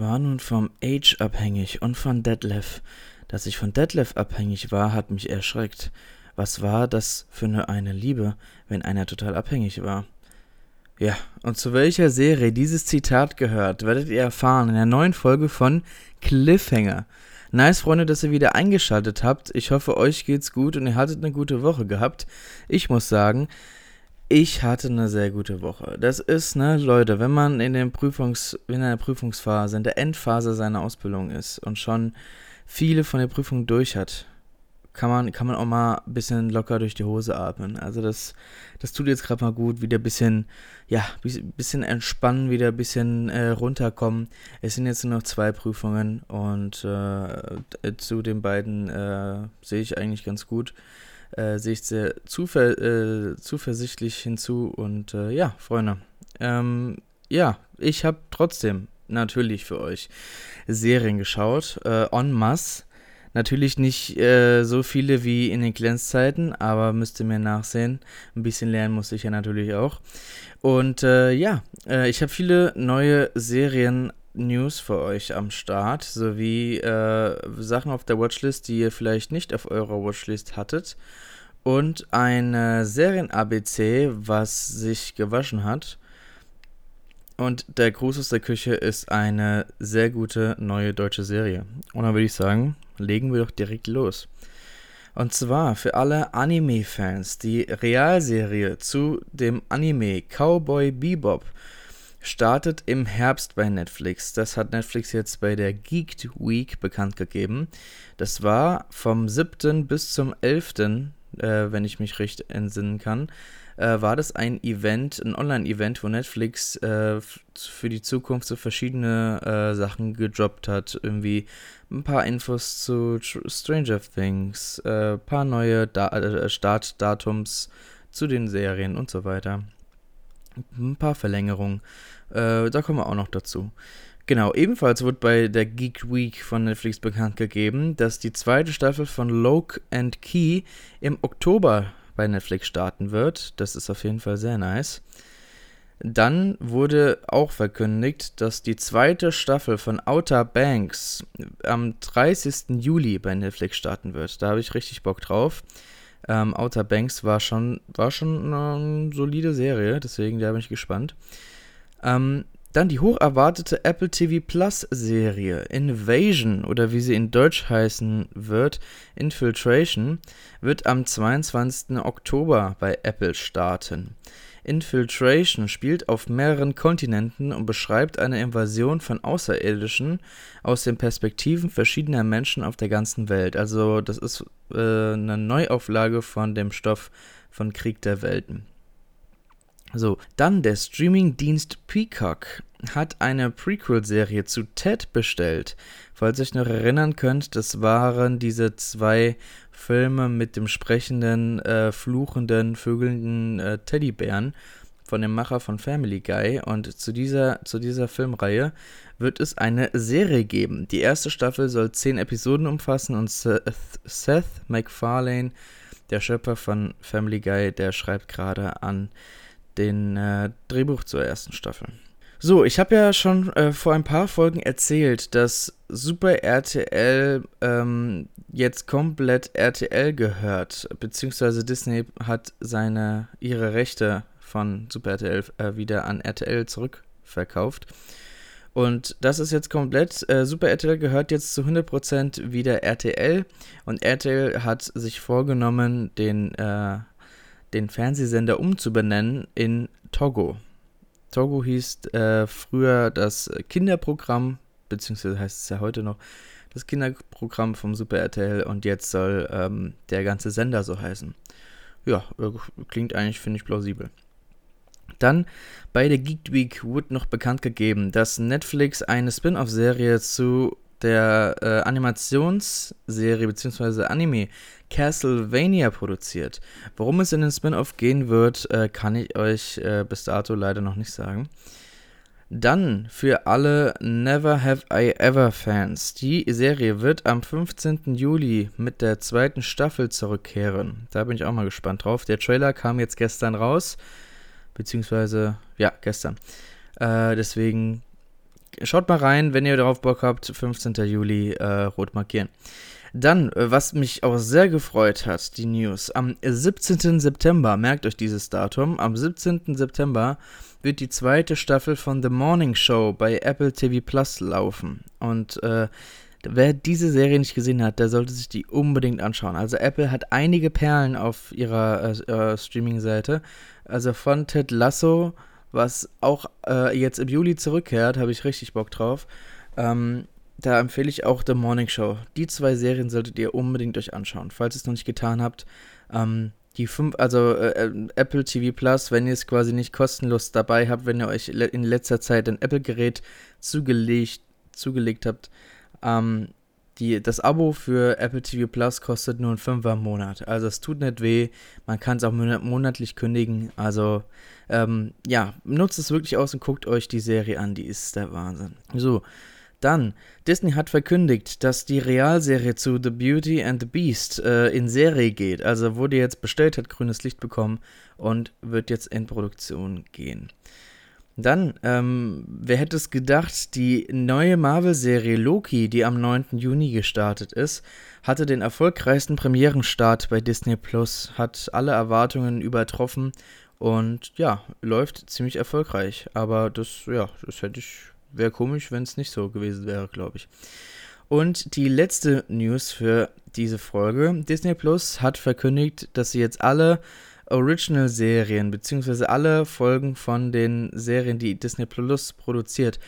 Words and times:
war 0.00 0.18
nun 0.18 0.40
vom 0.40 0.70
Age 0.82 1.16
abhängig 1.20 1.82
und 1.82 1.96
von 1.96 2.22
Detlef. 2.22 2.82
Dass 3.28 3.46
ich 3.46 3.56
von 3.56 3.72
Detlef 3.72 4.16
abhängig 4.16 4.72
war, 4.72 4.92
hat 4.92 5.10
mich 5.10 5.30
erschreckt. 5.30 5.92
Was 6.34 6.62
war 6.62 6.88
das 6.88 7.26
für 7.30 7.44
eine, 7.44 7.68
eine 7.68 7.92
Liebe, 7.92 8.34
wenn 8.68 8.82
einer 8.82 9.06
total 9.06 9.36
abhängig 9.36 9.82
war? 9.82 10.06
Ja, 10.98 11.16
und 11.42 11.56
zu 11.56 11.72
welcher 11.72 12.10
Serie 12.10 12.52
dieses 12.52 12.86
Zitat 12.86 13.36
gehört, 13.36 13.84
werdet 13.84 14.08
ihr 14.08 14.20
erfahren 14.20 14.68
in 14.70 14.74
der 14.74 14.86
neuen 14.86 15.12
Folge 15.12 15.48
von 15.48 15.82
Cliffhanger. 16.20 17.06
Nice, 17.52 17.80
Freunde, 17.80 18.06
dass 18.06 18.22
ihr 18.22 18.30
wieder 18.30 18.54
eingeschaltet 18.54 19.22
habt. 19.22 19.50
Ich 19.54 19.70
hoffe, 19.70 19.96
euch 19.96 20.24
geht's 20.24 20.52
gut 20.52 20.76
und 20.76 20.86
ihr 20.86 20.94
hattet 20.94 21.18
eine 21.18 21.32
gute 21.32 21.62
Woche 21.62 21.86
gehabt. 21.86 22.26
Ich 22.68 22.88
muss 22.90 23.08
sagen, 23.08 23.48
ich 24.32 24.62
hatte 24.62 24.86
eine 24.86 25.08
sehr 25.08 25.32
gute 25.32 25.60
Woche. 25.60 25.98
Das 26.00 26.20
ist, 26.20 26.54
ne, 26.54 26.76
Leute, 26.76 27.18
wenn 27.18 27.32
man 27.32 27.60
in, 27.60 27.72
den 27.72 27.90
Prüfungs-, 27.92 28.56
in 28.68 28.80
der 28.80 28.96
Prüfungsphase, 28.96 29.76
in 29.76 29.82
der 29.82 29.98
Endphase 29.98 30.54
seiner 30.54 30.82
Ausbildung 30.82 31.32
ist 31.32 31.58
und 31.58 31.80
schon 31.80 32.14
viele 32.64 33.02
von 33.02 33.18
der 33.18 33.26
Prüfung 33.26 33.66
durch 33.66 33.96
hat, 33.96 34.26
kann 34.92 35.10
man, 35.10 35.32
kann 35.32 35.48
man 35.48 35.56
auch 35.56 35.64
mal 35.64 36.02
ein 36.06 36.14
bisschen 36.14 36.48
locker 36.48 36.78
durch 36.78 36.94
die 36.94 37.02
Hose 37.02 37.36
atmen. 37.36 37.76
Also 37.76 38.02
das, 38.02 38.34
das 38.78 38.92
tut 38.92 39.08
jetzt 39.08 39.24
gerade 39.24 39.44
mal 39.44 39.52
gut, 39.52 39.82
wieder 39.82 39.98
ein 39.98 40.02
bisschen, 40.02 40.46
ja, 40.86 41.04
bisschen 41.56 41.82
entspannen, 41.82 42.50
wieder 42.50 42.68
ein 42.68 42.76
bisschen 42.76 43.30
äh, 43.30 43.48
runterkommen. 43.48 44.28
Es 44.62 44.76
sind 44.76 44.86
jetzt 44.86 45.04
nur 45.04 45.14
noch 45.14 45.24
zwei 45.24 45.50
Prüfungen 45.50 46.22
und 46.28 46.84
äh, 46.84 47.96
zu 47.96 48.22
den 48.22 48.42
beiden 48.42 48.88
äh, 48.90 49.48
sehe 49.60 49.80
ich 49.80 49.98
eigentlich 49.98 50.22
ganz 50.22 50.46
gut 50.46 50.72
äh, 51.36 51.58
sehe 51.58 51.74
ich 51.74 51.82
sehr 51.82 52.14
zuver 52.24 52.78
äh, 52.78 53.36
zuversichtlich 53.36 54.16
hinzu. 54.16 54.72
Und 54.74 55.14
äh, 55.14 55.30
ja, 55.30 55.54
Freunde, 55.58 55.98
ähm, 56.40 56.98
ja, 57.28 57.58
ich 57.78 58.04
habe 58.04 58.18
trotzdem 58.30 58.88
natürlich 59.08 59.64
für 59.64 59.80
euch 59.80 60.08
Serien 60.66 61.18
geschaut, 61.18 61.80
äh, 61.84 62.06
en 62.12 62.32
masse. 62.32 62.84
Natürlich 63.32 63.78
nicht 63.78 64.18
äh, 64.18 64.64
so 64.64 64.82
viele 64.82 65.22
wie 65.22 65.52
in 65.52 65.60
den 65.60 65.72
Glänzzeiten, 65.72 66.52
aber 66.52 66.92
müsst 66.92 67.20
ihr 67.20 67.26
mir 67.26 67.38
nachsehen. 67.38 68.00
Ein 68.34 68.42
bisschen 68.42 68.70
lernen 68.70 68.94
muss 68.94 69.12
ich 69.12 69.22
ja 69.22 69.30
natürlich 69.30 69.72
auch. 69.74 70.00
Und 70.60 71.04
äh, 71.04 71.30
ja, 71.30 71.62
äh, 71.86 72.10
ich 72.10 72.22
habe 72.22 72.32
viele 72.32 72.72
neue 72.74 73.30
Serien 73.34 74.12
News 74.34 74.80
für 74.80 74.98
euch 74.98 75.34
am 75.34 75.50
Start, 75.50 76.04
sowie 76.04 76.78
äh, 76.78 77.36
Sachen 77.58 77.90
auf 77.90 78.04
der 78.04 78.18
Watchlist, 78.18 78.68
die 78.68 78.80
ihr 78.80 78.92
vielleicht 78.92 79.32
nicht 79.32 79.54
auf 79.54 79.70
eurer 79.70 80.02
Watchlist 80.02 80.56
hattet. 80.56 80.96
Und 81.62 82.06
ein 82.10 82.84
Serien-ABC, 82.86 84.10
was 84.12 84.66
sich 84.66 85.14
gewaschen 85.14 85.62
hat. 85.64 85.98
Und 87.36 87.64
der 87.78 87.90
Gruß 87.90 88.18
aus 88.18 88.28
der 88.28 88.40
Küche 88.40 88.74
ist 88.74 89.10
eine 89.10 89.66
sehr 89.78 90.10
gute 90.10 90.56
neue 90.58 90.94
deutsche 90.94 91.24
Serie. 91.24 91.64
Und 91.92 92.04
dann 92.04 92.14
würde 92.14 92.26
ich 92.26 92.34
sagen, 92.34 92.76
legen 92.98 93.32
wir 93.32 93.40
doch 93.44 93.50
direkt 93.50 93.86
los. 93.86 94.28
Und 95.14 95.32
zwar 95.32 95.74
für 95.74 95.94
alle 95.94 96.34
Anime-Fans, 96.34 97.38
die 97.38 97.62
Realserie 97.62 98.78
zu 98.78 99.20
dem 99.32 99.62
Anime 99.68 100.22
Cowboy 100.22 100.92
Bebop 100.92 101.44
startet 102.20 102.82
im 102.86 103.06
Herbst 103.06 103.54
bei 103.54 103.68
Netflix. 103.68 104.32
Das 104.32 104.56
hat 104.56 104.72
Netflix 104.72 105.12
jetzt 105.12 105.40
bei 105.40 105.56
der 105.56 105.72
Geeked 105.72 106.28
Week 106.38 106.78
bekannt 106.80 107.16
gegeben. 107.16 107.68
Das 108.16 108.42
war 108.42 108.86
vom 108.90 109.28
7. 109.28 109.86
bis 109.86 110.12
zum 110.12 110.34
11. 110.40 110.78
Äh, 111.38 111.72
wenn 111.72 111.84
ich 111.84 112.00
mich 112.00 112.18
recht 112.18 112.50
entsinnen 112.50 112.98
kann, 112.98 113.28
äh, 113.76 114.00
war 114.00 114.16
das 114.16 114.34
ein 114.36 114.62
Event, 114.62 115.20
ein 115.24 115.34
Online-Event, 115.34 116.04
wo 116.04 116.08
Netflix 116.08 116.76
äh, 116.76 117.20
für 117.56 117.88
die 117.88 118.02
Zukunft 118.02 118.46
so 118.46 118.56
verschiedene 118.56 119.40
äh, 119.42 119.74
Sachen 119.74 120.14
gedroppt 120.14 120.68
hat. 120.68 121.00
Irgendwie 121.02 121.46
ein 121.90 122.02
paar 122.02 122.26
Infos 122.26 122.84
zu 122.84 123.18
Stranger 123.20 124.00
Things, 124.00 124.80
ein 124.84 125.14
äh, 125.14 125.18
paar 125.18 125.44
neue 125.44 125.86
da 125.86 126.08
äh, 126.08 126.48
Startdatums 126.48 127.70
zu 128.10 128.26
den 128.26 128.48
Serien 128.48 128.96
und 128.96 129.10
so 129.10 129.24
weiter. 129.24 129.62
Ein 130.78 130.96
paar 130.96 131.14
Verlängerungen. 131.14 131.80
da 132.30 132.82
kommen 132.82 132.98
wir 132.98 133.06
auch 133.06 133.14
noch 133.14 133.28
dazu. 133.28 133.70
Genau, 134.26 134.54
ebenfalls 134.54 135.02
wurde 135.02 135.18
bei 135.18 135.48
der 135.48 135.66
Geek 135.66 136.08
Week 136.08 136.44
von 136.44 136.62
Netflix 136.64 137.00
bekannt 137.00 137.36
gegeben, 137.36 137.96
dass 137.96 138.20
die 138.20 138.32
zweite 138.32 138.72
Staffel 138.72 139.06
von 139.06 139.28
Loke 139.28 139.80
and 139.90 140.22
Key 140.22 140.62
im 141.00 141.18
Oktober 141.22 141.86
bei 142.14 142.28
Netflix 142.28 142.68
starten 142.68 143.10
wird. 143.10 143.58
Das 143.58 143.74
ist 143.74 143.90
auf 143.90 144.04
jeden 144.04 144.20
Fall 144.20 144.36
sehr 144.36 144.56
nice. 144.56 145.02
Dann 145.98 146.56
wurde 146.60 147.18
auch 147.26 147.50
verkündigt, 147.50 148.40
dass 148.40 148.62
die 148.62 148.76
zweite 148.76 149.32
Staffel 149.32 149.78
von 149.78 150.00
Outer 150.00 150.44
Banks 150.44 151.24
am 151.64 151.98
30. 152.00 152.80
Juli 152.80 153.18
bei 153.18 153.34
Netflix 153.34 153.76
starten 153.76 154.14
wird. 154.14 154.40
Da 154.40 154.50
habe 154.50 154.60
ich 154.60 154.74
richtig 154.74 155.02
Bock 155.02 155.20
drauf. 155.20 155.62
Ähm, 156.28 156.54
Outer 156.54 156.84
Banks 156.84 157.24
war 157.24 157.40
schon, 157.40 157.80
war 157.88 158.10
schon 158.10 158.52
eine 158.52 159.10
solide 159.14 159.54
Serie, 159.54 160.00
deswegen 160.00 160.38
da 160.38 160.50
bin 160.50 160.60
ich 160.60 160.68
gespannt. 160.68 161.14
Ähm, 162.02 162.44
dann 162.72 162.88
die 162.88 163.00
hoch 163.00 163.16
erwartete 163.20 163.84
Apple 163.84 164.10
TV 164.10 164.44
Plus 164.46 164.86
Serie 164.90 165.62
Invasion 165.70 166.64
oder 166.64 166.92
wie 166.92 167.00
sie 167.00 167.14
in 167.14 167.32
Deutsch 167.32 167.68
heißen 167.68 168.28
wird, 168.32 168.78
Infiltration, 169.16 170.20
wird 170.60 170.86
am 170.86 171.04
22. 171.04 171.98
Oktober 171.98 172.76
bei 172.78 172.98
Apple 173.02 173.34
starten. 173.34 174.14
Infiltration 174.64 175.68
spielt 175.68 176.08
auf 176.08 176.28
mehreren 176.28 176.74
Kontinenten 176.74 177.52
und 177.52 177.66
beschreibt 177.66 178.18
eine 178.18 178.40
Invasion 178.40 179.00
von 179.00 179.22
Außerirdischen 179.22 180.20
aus 180.62 180.84
den 180.84 180.96
Perspektiven 180.96 181.70
verschiedener 181.70 182.24
Menschen 182.24 182.62
auf 182.62 182.76
der 182.76 182.88
ganzen 182.88 183.28
Welt. 183.28 183.56
Also 183.56 184.00
das 184.00 184.18
ist 184.18 184.44
äh, 184.72 185.12
eine 185.12 185.38
Neuauflage 185.38 186.22
von 186.22 186.54
dem 186.54 186.72
Stoff 186.72 187.10
von 187.50 187.72
Krieg 187.72 188.00
der 188.02 188.22
Welten. 188.22 188.66
So, 189.92 190.18
dann 190.36 190.62
der 190.62 190.76
Streamingdienst 190.76 191.86
Peacock 191.86 192.62
hat 192.94 193.16
eine 193.20 193.50
Prequel-Serie 193.50 194.44
zu 194.44 194.64
Ted 194.74 195.12
bestellt. 195.12 195.76
Falls 196.14 196.38
ihr 196.38 196.42
euch 196.42 196.54
noch 196.54 196.66
erinnern 196.66 197.16
könnt, 197.16 197.56
das 197.56 197.80
waren 197.80 198.38
diese 198.38 198.76
zwei 198.76 199.36
Filme 199.70 200.28
mit 200.28 200.56
dem 200.56 200.68
sprechenden, 200.68 201.60
äh, 201.60 201.92
fluchenden, 201.92 202.76
vögelnden 202.76 203.60
äh, 203.60 203.78
Teddybären 203.78 204.54
von 205.04 205.22
dem 205.22 205.34
Macher 205.34 205.60
von 205.60 205.78
Family 205.78 206.20
Guy. 206.20 206.60
Und 206.64 206.98
zu 206.98 207.12
dieser, 207.12 207.60
zu 207.64 207.78
dieser 207.78 208.06
Filmreihe 208.06 208.72
wird 209.18 209.40
es 209.40 209.58
eine 209.58 209.90
Serie 209.92 210.44
geben. 210.44 210.86
Die 210.88 211.00
erste 211.00 211.30
Staffel 211.30 211.68
soll 211.68 211.92
zehn 211.92 212.18
Episoden 212.18 212.66
umfassen 212.66 213.16
und 213.16 213.30
Seth, 213.30 214.44
MacFarlane, 214.68 215.50
der 216.10 216.20
Schöpfer 216.20 216.56
von 216.56 216.94
Family 217.00 217.40
Guy, 217.40 217.72
der 217.72 217.92
schreibt 217.92 218.28
gerade 218.28 218.82
an 218.82 219.10
den 219.78 220.16
äh, 220.16 220.50
Drehbuch 220.68 221.04
zur 221.04 221.24
ersten 221.24 221.52
Staffel. 221.52 221.88
So, 222.42 222.64
ich 222.64 222.78
habe 222.78 222.94
ja 222.94 223.12
schon 223.12 223.52
äh, 223.52 223.70
vor 223.70 223.92
ein 223.92 224.02
paar 224.02 224.26
Folgen 224.26 224.60
erzählt, 224.60 225.34
dass 225.34 225.74
Super 225.90 226.42
RTL 226.42 227.44
ähm, 227.60 228.30
jetzt 228.50 228.86
komplett 228.86 229.50
RTL 229.52 230.14
gehört, 230.14 230.88
beziehungsweise 231.00 231.66
Disney 231.66 232.06
hat 232.24 232.54
seine 232.58 233.28
ihre 233.40 233.74
Rechte 233.74 234.24
von 234.38 234.88
Super 234.90 235.10
RTL 235.10 235.44
äh, 235.58 235.76
wieder 235.76 236.06
an 236.06 236.22
RTL 236.22 236.64
zurückverkauft. 236.64 237.86
Und 238.72 239.16
das 239.20 239.38
ist 239.38 239.50
jetzt 239.50 239.68
komplett, 239.68 240.26
äh, 240.30 240.46
Super 240.46 240.70
RTL 240.70 240.96
gehört 240.96 241.30
jetzt 241.32 241.52
zu 241.52 241.60
100% 241.60 242.52
wieder 242.52 242.82
RTL 242.82 243.44
und 243.84 244.02
RTL 244.02 244.64
hat 244.64 244.90
sich 244.94 245.20
vorgenommen, 245.20 246.10
den 246.16 246.54
äh, 246.54 247.00
den 247.74 247.90
Fernsehsender 247.90 248.58
umzubenennen 248.58 249.46
in 249.54 249.90
Togo. 250.10 250.56
Togo 251.30 251.62
hieß 251.64 252.06
äh, 252.12 252.46
früher 252.46 253.10
das 253.10 253.50
Kinderprogramm, 253.68 254.58
beziehungsweise 254.88 255.38
heißt 255.38 255.62
es 255.62 255.68
ja 255.68 255.80
heute 255.80 256.02
noch 256.02 256.16
das 256.72 256.86
Kinderprogramm 256.86 257.74
vom 257.74 257.94
Super 257.94 258.18
RTL 258.18 258.62
und 258.62 258.84
jetzt 258.84 259.10
soll 259.10 259.48
ähm, 259.50 259.94
der 260.10 260.24
ganze 260.24 260.50
Sender 260.50 260.84
so 260.84 261.00
heißen. 261.00 261.34
Ja, 262.06 262.24
äh, 262.38 262.50
klingt 262.88 263.14
eigentlich, 263.14 263.40
finde 263.40 263.58
ich, 263.58 263.64
plausibel. 263.64 264.10
Dann 265.18 265.46
bei 265.92 266.08
der 266.08 266.18
Geek 266.18 266.52
Week 266.52 266.84
wurde 266.84 267.12
noch 267.12 267.26
bekannt 267.26 267.62
gegeben, 267.62 268.12
dass 268.12 268.38
Netflix 268.38 269.02
eine 269.02 269.32
Spin-off-Serie 269.32 270.20
zu 270.20 270.76
der 271.02 271.56
äh, 271.62 271.80
Animationsserie 271.88 273.46
bzw. 273.46 274.04
Anime 274.04 274.48
Castlevania 274.90 275.90
produziert. 275.90 276.60
Worum 276.96 277.20
es 277.20 277.32
in 277.32 277.40
den 277.40 277.50
Spin-off 277.50 277.96
gehen 277.96 278.28
wird, 278.28 278.70
äh, 278.70 278.88
kann 278.88 279.14
ich 279.14 279.36
euch 279.36 279.78
äh, 279.78 280.04
bis 280.08 280.24
dato 280.24 280.54
leider 280.54 280.80
noch 280.80 280.96
nicht 280.96 281.12
sagen. 281.12 281.48
Dann 282.52 283.06
für 283.08 283.46
alle 283.46 283.94
Never 284.00 284.64
Have 284.64 284.82
I 284.92 285.14
Ever 285.16 285.52
Fans. 285.52 286.14
Die 286.14 286.44
Serie 286.48 287.00
wird 287.00 287.24
am 287.24 287.44
15. 287.44 288.16
Juli 288.16 288.70
mit 288.76 289.02
der 289.02 289.20
zweiten 289.20 289.62
Staffel 289.62 290.08
zurückkehren. 290.08 291.06
Da 291.12 291.22
bin 291.22 291.36
ich 291.36 291.44
auch 291.44 291.52
mal 291.52 291.64
gespannt 291.64 292.04
drauf. 292.04 292.24
Der 292.24 292.40
Trailer 292.40 292.72
kam 292.72 292.98
jetzt 292.98 293.16
gestern 293.16 293.54
raus. 293.54 293.96
Beziehungsweise, 294.74 295.58
ja, 295.78 295.92
gestern. 296.00 296.38
Äh, 296.98 297.36
deswegen 297.36 298.02
schaut 298.82 299.08
mal 299.08 299.18
rein, 299.18 299.54
wenn 299.54 299.66
ihr 299.66 299.76
darauf 299.76 300.00
Bock 300.00 300.22
habt, 300.22 300.46
15. 300.46 300.94
Juli 301.06 301.52
äh, 301.52 301.84
rot 301.84 302.14
markieren. 302.14 302.48
Dann, 303.12 303.50
äh, 303.52 303.70
was 303.70 303.92
mich 303.92 304.22
auch 304.22 304.38
sehr 304.38 304.68
gefreut 304.68 305.26
hat, 305.26 305.56
die 305.56 305.66
News. 305.66 306.10
Am 306.10 306.36
17. 306.42 307.20
September, 307.20 307.76
merkt 307.76 308.06
euch 308.06 308.16
dieses 308.16 308.50
Datum, 308.50 309.00
am 309.00 309.16
17. 309.16 309.76
September 309.76 310.38
wird 310.82 311.00
die 311.00 311.08
zweite 311.08 311.56
Staffel 311.56 311.96
von 311.96 312.22
The 312.22 312.30
Morning 312.30 312.74
Show 312.74 313.12
bei 313.12 313.38
Apple 313.38 313.72
TV 313.72 314.04
Plus 314.04 314.40
laufen. 314.40 315.04
Und 315.18 315.62
äh, 315.62 315.88
wer 316.48 316.72
diese 316.72 317.10
Serie 317.10 317.38
nicht 317.38 317.54
gesehen 317.54 317.82
hat, 317.82 317.98
der 317.98 318.08
sollte 318.08 318.32
sich 318.32 318.48
die 318.48 318.64
unbedingt 318.66 319.20
anschauen. 319.20 319.56
Also 319.56 319.76
Apple 319.76 320.10
hat 320.10 320.32
einige 320.32 320.70
Perlen 320.70 321.16
auf 321.16 321.52
ihrer 321.52 322.14
äh, 322.28 322.32
äh 322.32 322.56
Streaming-Seite. 322.56 323.42
Also 323.84 324.12
von 324.12 324.46
Ted 324.46 324.70
Lasso, 324.70 325.34
was 325.72 326.08
auch 326.20 326.46
äh, 326.66 326.96
jetzt 326.96 327.18
im 327.18 327.28
Juli 327.28 327.56
zurückkehrt, 327.56 328.16
habe 328.16 328.32
ich 328.32 328.44
richtig 328.44 328.72
Bock 328.72 328.90
drauf. 328.90 329.26
Ähm, 329.76 330.26
da 330.58 330.78
empfehle 330.78 331.08
ich 331.08 331.24
auch 331.24 331.42
The 331.46 331.54
Morning 331.54 331.88
Show. 331.88 332.18
Die 332.36 332.46
zwei 332.46 332.74
Serien 332.74 333.08
solltet 333.08 333.38
ihr 333.38 333.54
unbedingt 333.54 333.96
euch 333.96 334.12
anschauen, 334.12 334.50
falls 334.50 334.74
ihr 334.74 334.80
es 334.80 334.86
noch 334.86 334.92
nicht 334.92 335.06
getan 335.06 335.40
habt. 335.40 335.64
Ähm, 336.12 336.52
die 336.76 336.86
fünf, 336.86 337.14
also 337.18 337.54
äh, 337.56 337.86
äh 337.86 338.08
Apple 338.16 338.44
TV 338.44 338.74
Plus, 338.74 339.10
wenn 339.10 339.26
ihr 339.26 339.32
es 339.32 339.46
quasi 339.46 339.72
nicht 339.72 339.92
kostenlos 339.92 340.52
dabei 340.52 340.88
habt, 340.88 341.06
wenn 341.06 341.20
ihr 341.20 341.28
euch 341.28 341.48
in 341.48 341.82
letzter 341.82 342.20
Zeit 342.20 342.48
ein 342.48 342.60
Apple-Gerät 342.60 343.22
zugelegt, 343.58 344.42
zugelegt 344.72 345.26
habt, 345.26 345.50
ähm, 346.02 346.48
die, 347.00 347.22
das 347.22 347.40
Abo 347.40 347.72
für 347.72 348.18
Apple 348.18 348.42
TV 348.42 348.66
Plus 348.66 349.00
kostet 349.00 349.40
nur 349.40 349.52
ein 349.52 349.58
Fünfer 349.58 349.94
im 349.94 350.02
Monat. 350.02 350.46
Also 350.46 350.66
es 350.66 350.80
tut 350.80 351.00
nicht 351.00 351.20
weh, 351.20 351.48
man 351.86 351.98
kann 351.98 352.18
es 352.18 352.24
auch 352.24 352.32
monatlich 352.32 353.16
kündigen. 353.16 353.72
Also 353.76 354.22
ähm, 354.68 355.14
ja, 355.26 355.54
nutzt 355.64 355.98
es 355.98 356.10
wirklich 356.10 356.36
aus 356.36 356.54
und 356.54 356.60
guckt 356.60 356.86
euch 356.86 357.08
die 357.08 357.20
Serie 357.20 357.58
an, 357.58 357.74
die 357.74 357.86
ist 357.86 358.16
der 358.16 358.32
Wahnsinn. 358.32 358.76
So, 358.94 359.22
dann, 359.80 360.12
Disney 360.46 360.72
hat 360.72 360.90
verkündigt, 360.90 361.64
dass 361.64 361.86
die 361.86 361.98
Realserie 361.98 362.74
zu 362.74 362.98
The 363.02 363.10
Beauty 363.10 363.64
and 363.64 363.80
the 363.80 363.86
Beast 363.86 364.38
äh, 364.40 364.68
in 364.68 364.88
Serie 364.88 365.30
geht. 365.30 365.62
Also 365.62 365.96
wurde 365.96 366.16
jetzt 366.16 366.42
bestellt, 366.42 366.76
hat 366.76 366.90
grünes 366.90 367.22
Licht 367.24 367.40
bekommen 367.40 367.80
und 368.18 368.52
wird 368.60 368.90
jetzt 368.90 369.06
in 369.06 369.26
Produktion 369.26 370.04
gehen. 370.12 370.52
Dann, 371.42 371.74
ähm, 371.82 372.44
wer 372.46 372.76
hätte 372.76 372.96
es 372.96 373.10
gedacht, 373.10 373.74
die 373.74 374.06
neue 374.10 374.56
Marvel-Serie 374.56 375.36
Loki, 375.36 375.88
die 375.88 376.04
am 376.04 376.20
9. 376.20 376.58
Juni 376.58 376.90
gestartet 376.92 377.52
ist, 377.52 377.82
hatte 378.22 378.46
den 378.46 378.62
erfolgreichsten 378.62 379.36
Premierenstart 379.36 380.28
bei 380.28 380.40
Disney 380.40 380.76
Plus, 380.76 381.32
hat 381.36 381.68
alle 381.72 381.92
Erwartungen 381.92 382.60
übertroffen 382.60 383.32
und 383.78 384.32
ja, 384.36 384.62
läuft 384.82 385.30
ziemlich 385.30 385.56
erfolgreich. 385.56 386.28
Aber 386.34 386.70
das, 386.70 387.06
ja, 387.06 387.28
das 387.44 387.62
hätte 387.62 387.80
ich 387.80 388.10
wäre 388.32 388.50
komisch, 388.50 388.92
wenn 388.92 389.02
es 389.02 389.16
nicht 389.16 389.30
so 389.30 389.48
gewesen 389.48 389.86
wäre, 389.86 390.08
glaube 390.08 390.38
ich. 390.38 390.48
Und 391.28 391.76
die 391.76 391.88
letzte 391.88 392.44
News 392.48 392.90
für 392.90 393.30
diese 393.56 393.78
Folge. 393.78 394.42
Disney 394.48 394.74
Plus 394.74 395.20
hat 395.20 395.38
verkündigt, 395.38 396.08
dass 396.12 396.32
sie 396.32 396.40
jetzt 396.40 396.60
alle 396.60 397.00
Original-Serien, 397.50 398.70
beziehungsweise 398.70 399.28
alle 399.28 399.64
Folgen 399.64 400.16
von 400.16 400.52
den 400.52 400.90
Serien, 400.92 401.38
die 401.38 401.58
Disney 401.58 401.86
Plus 401.86 402.32
produziert, 402.32 402.98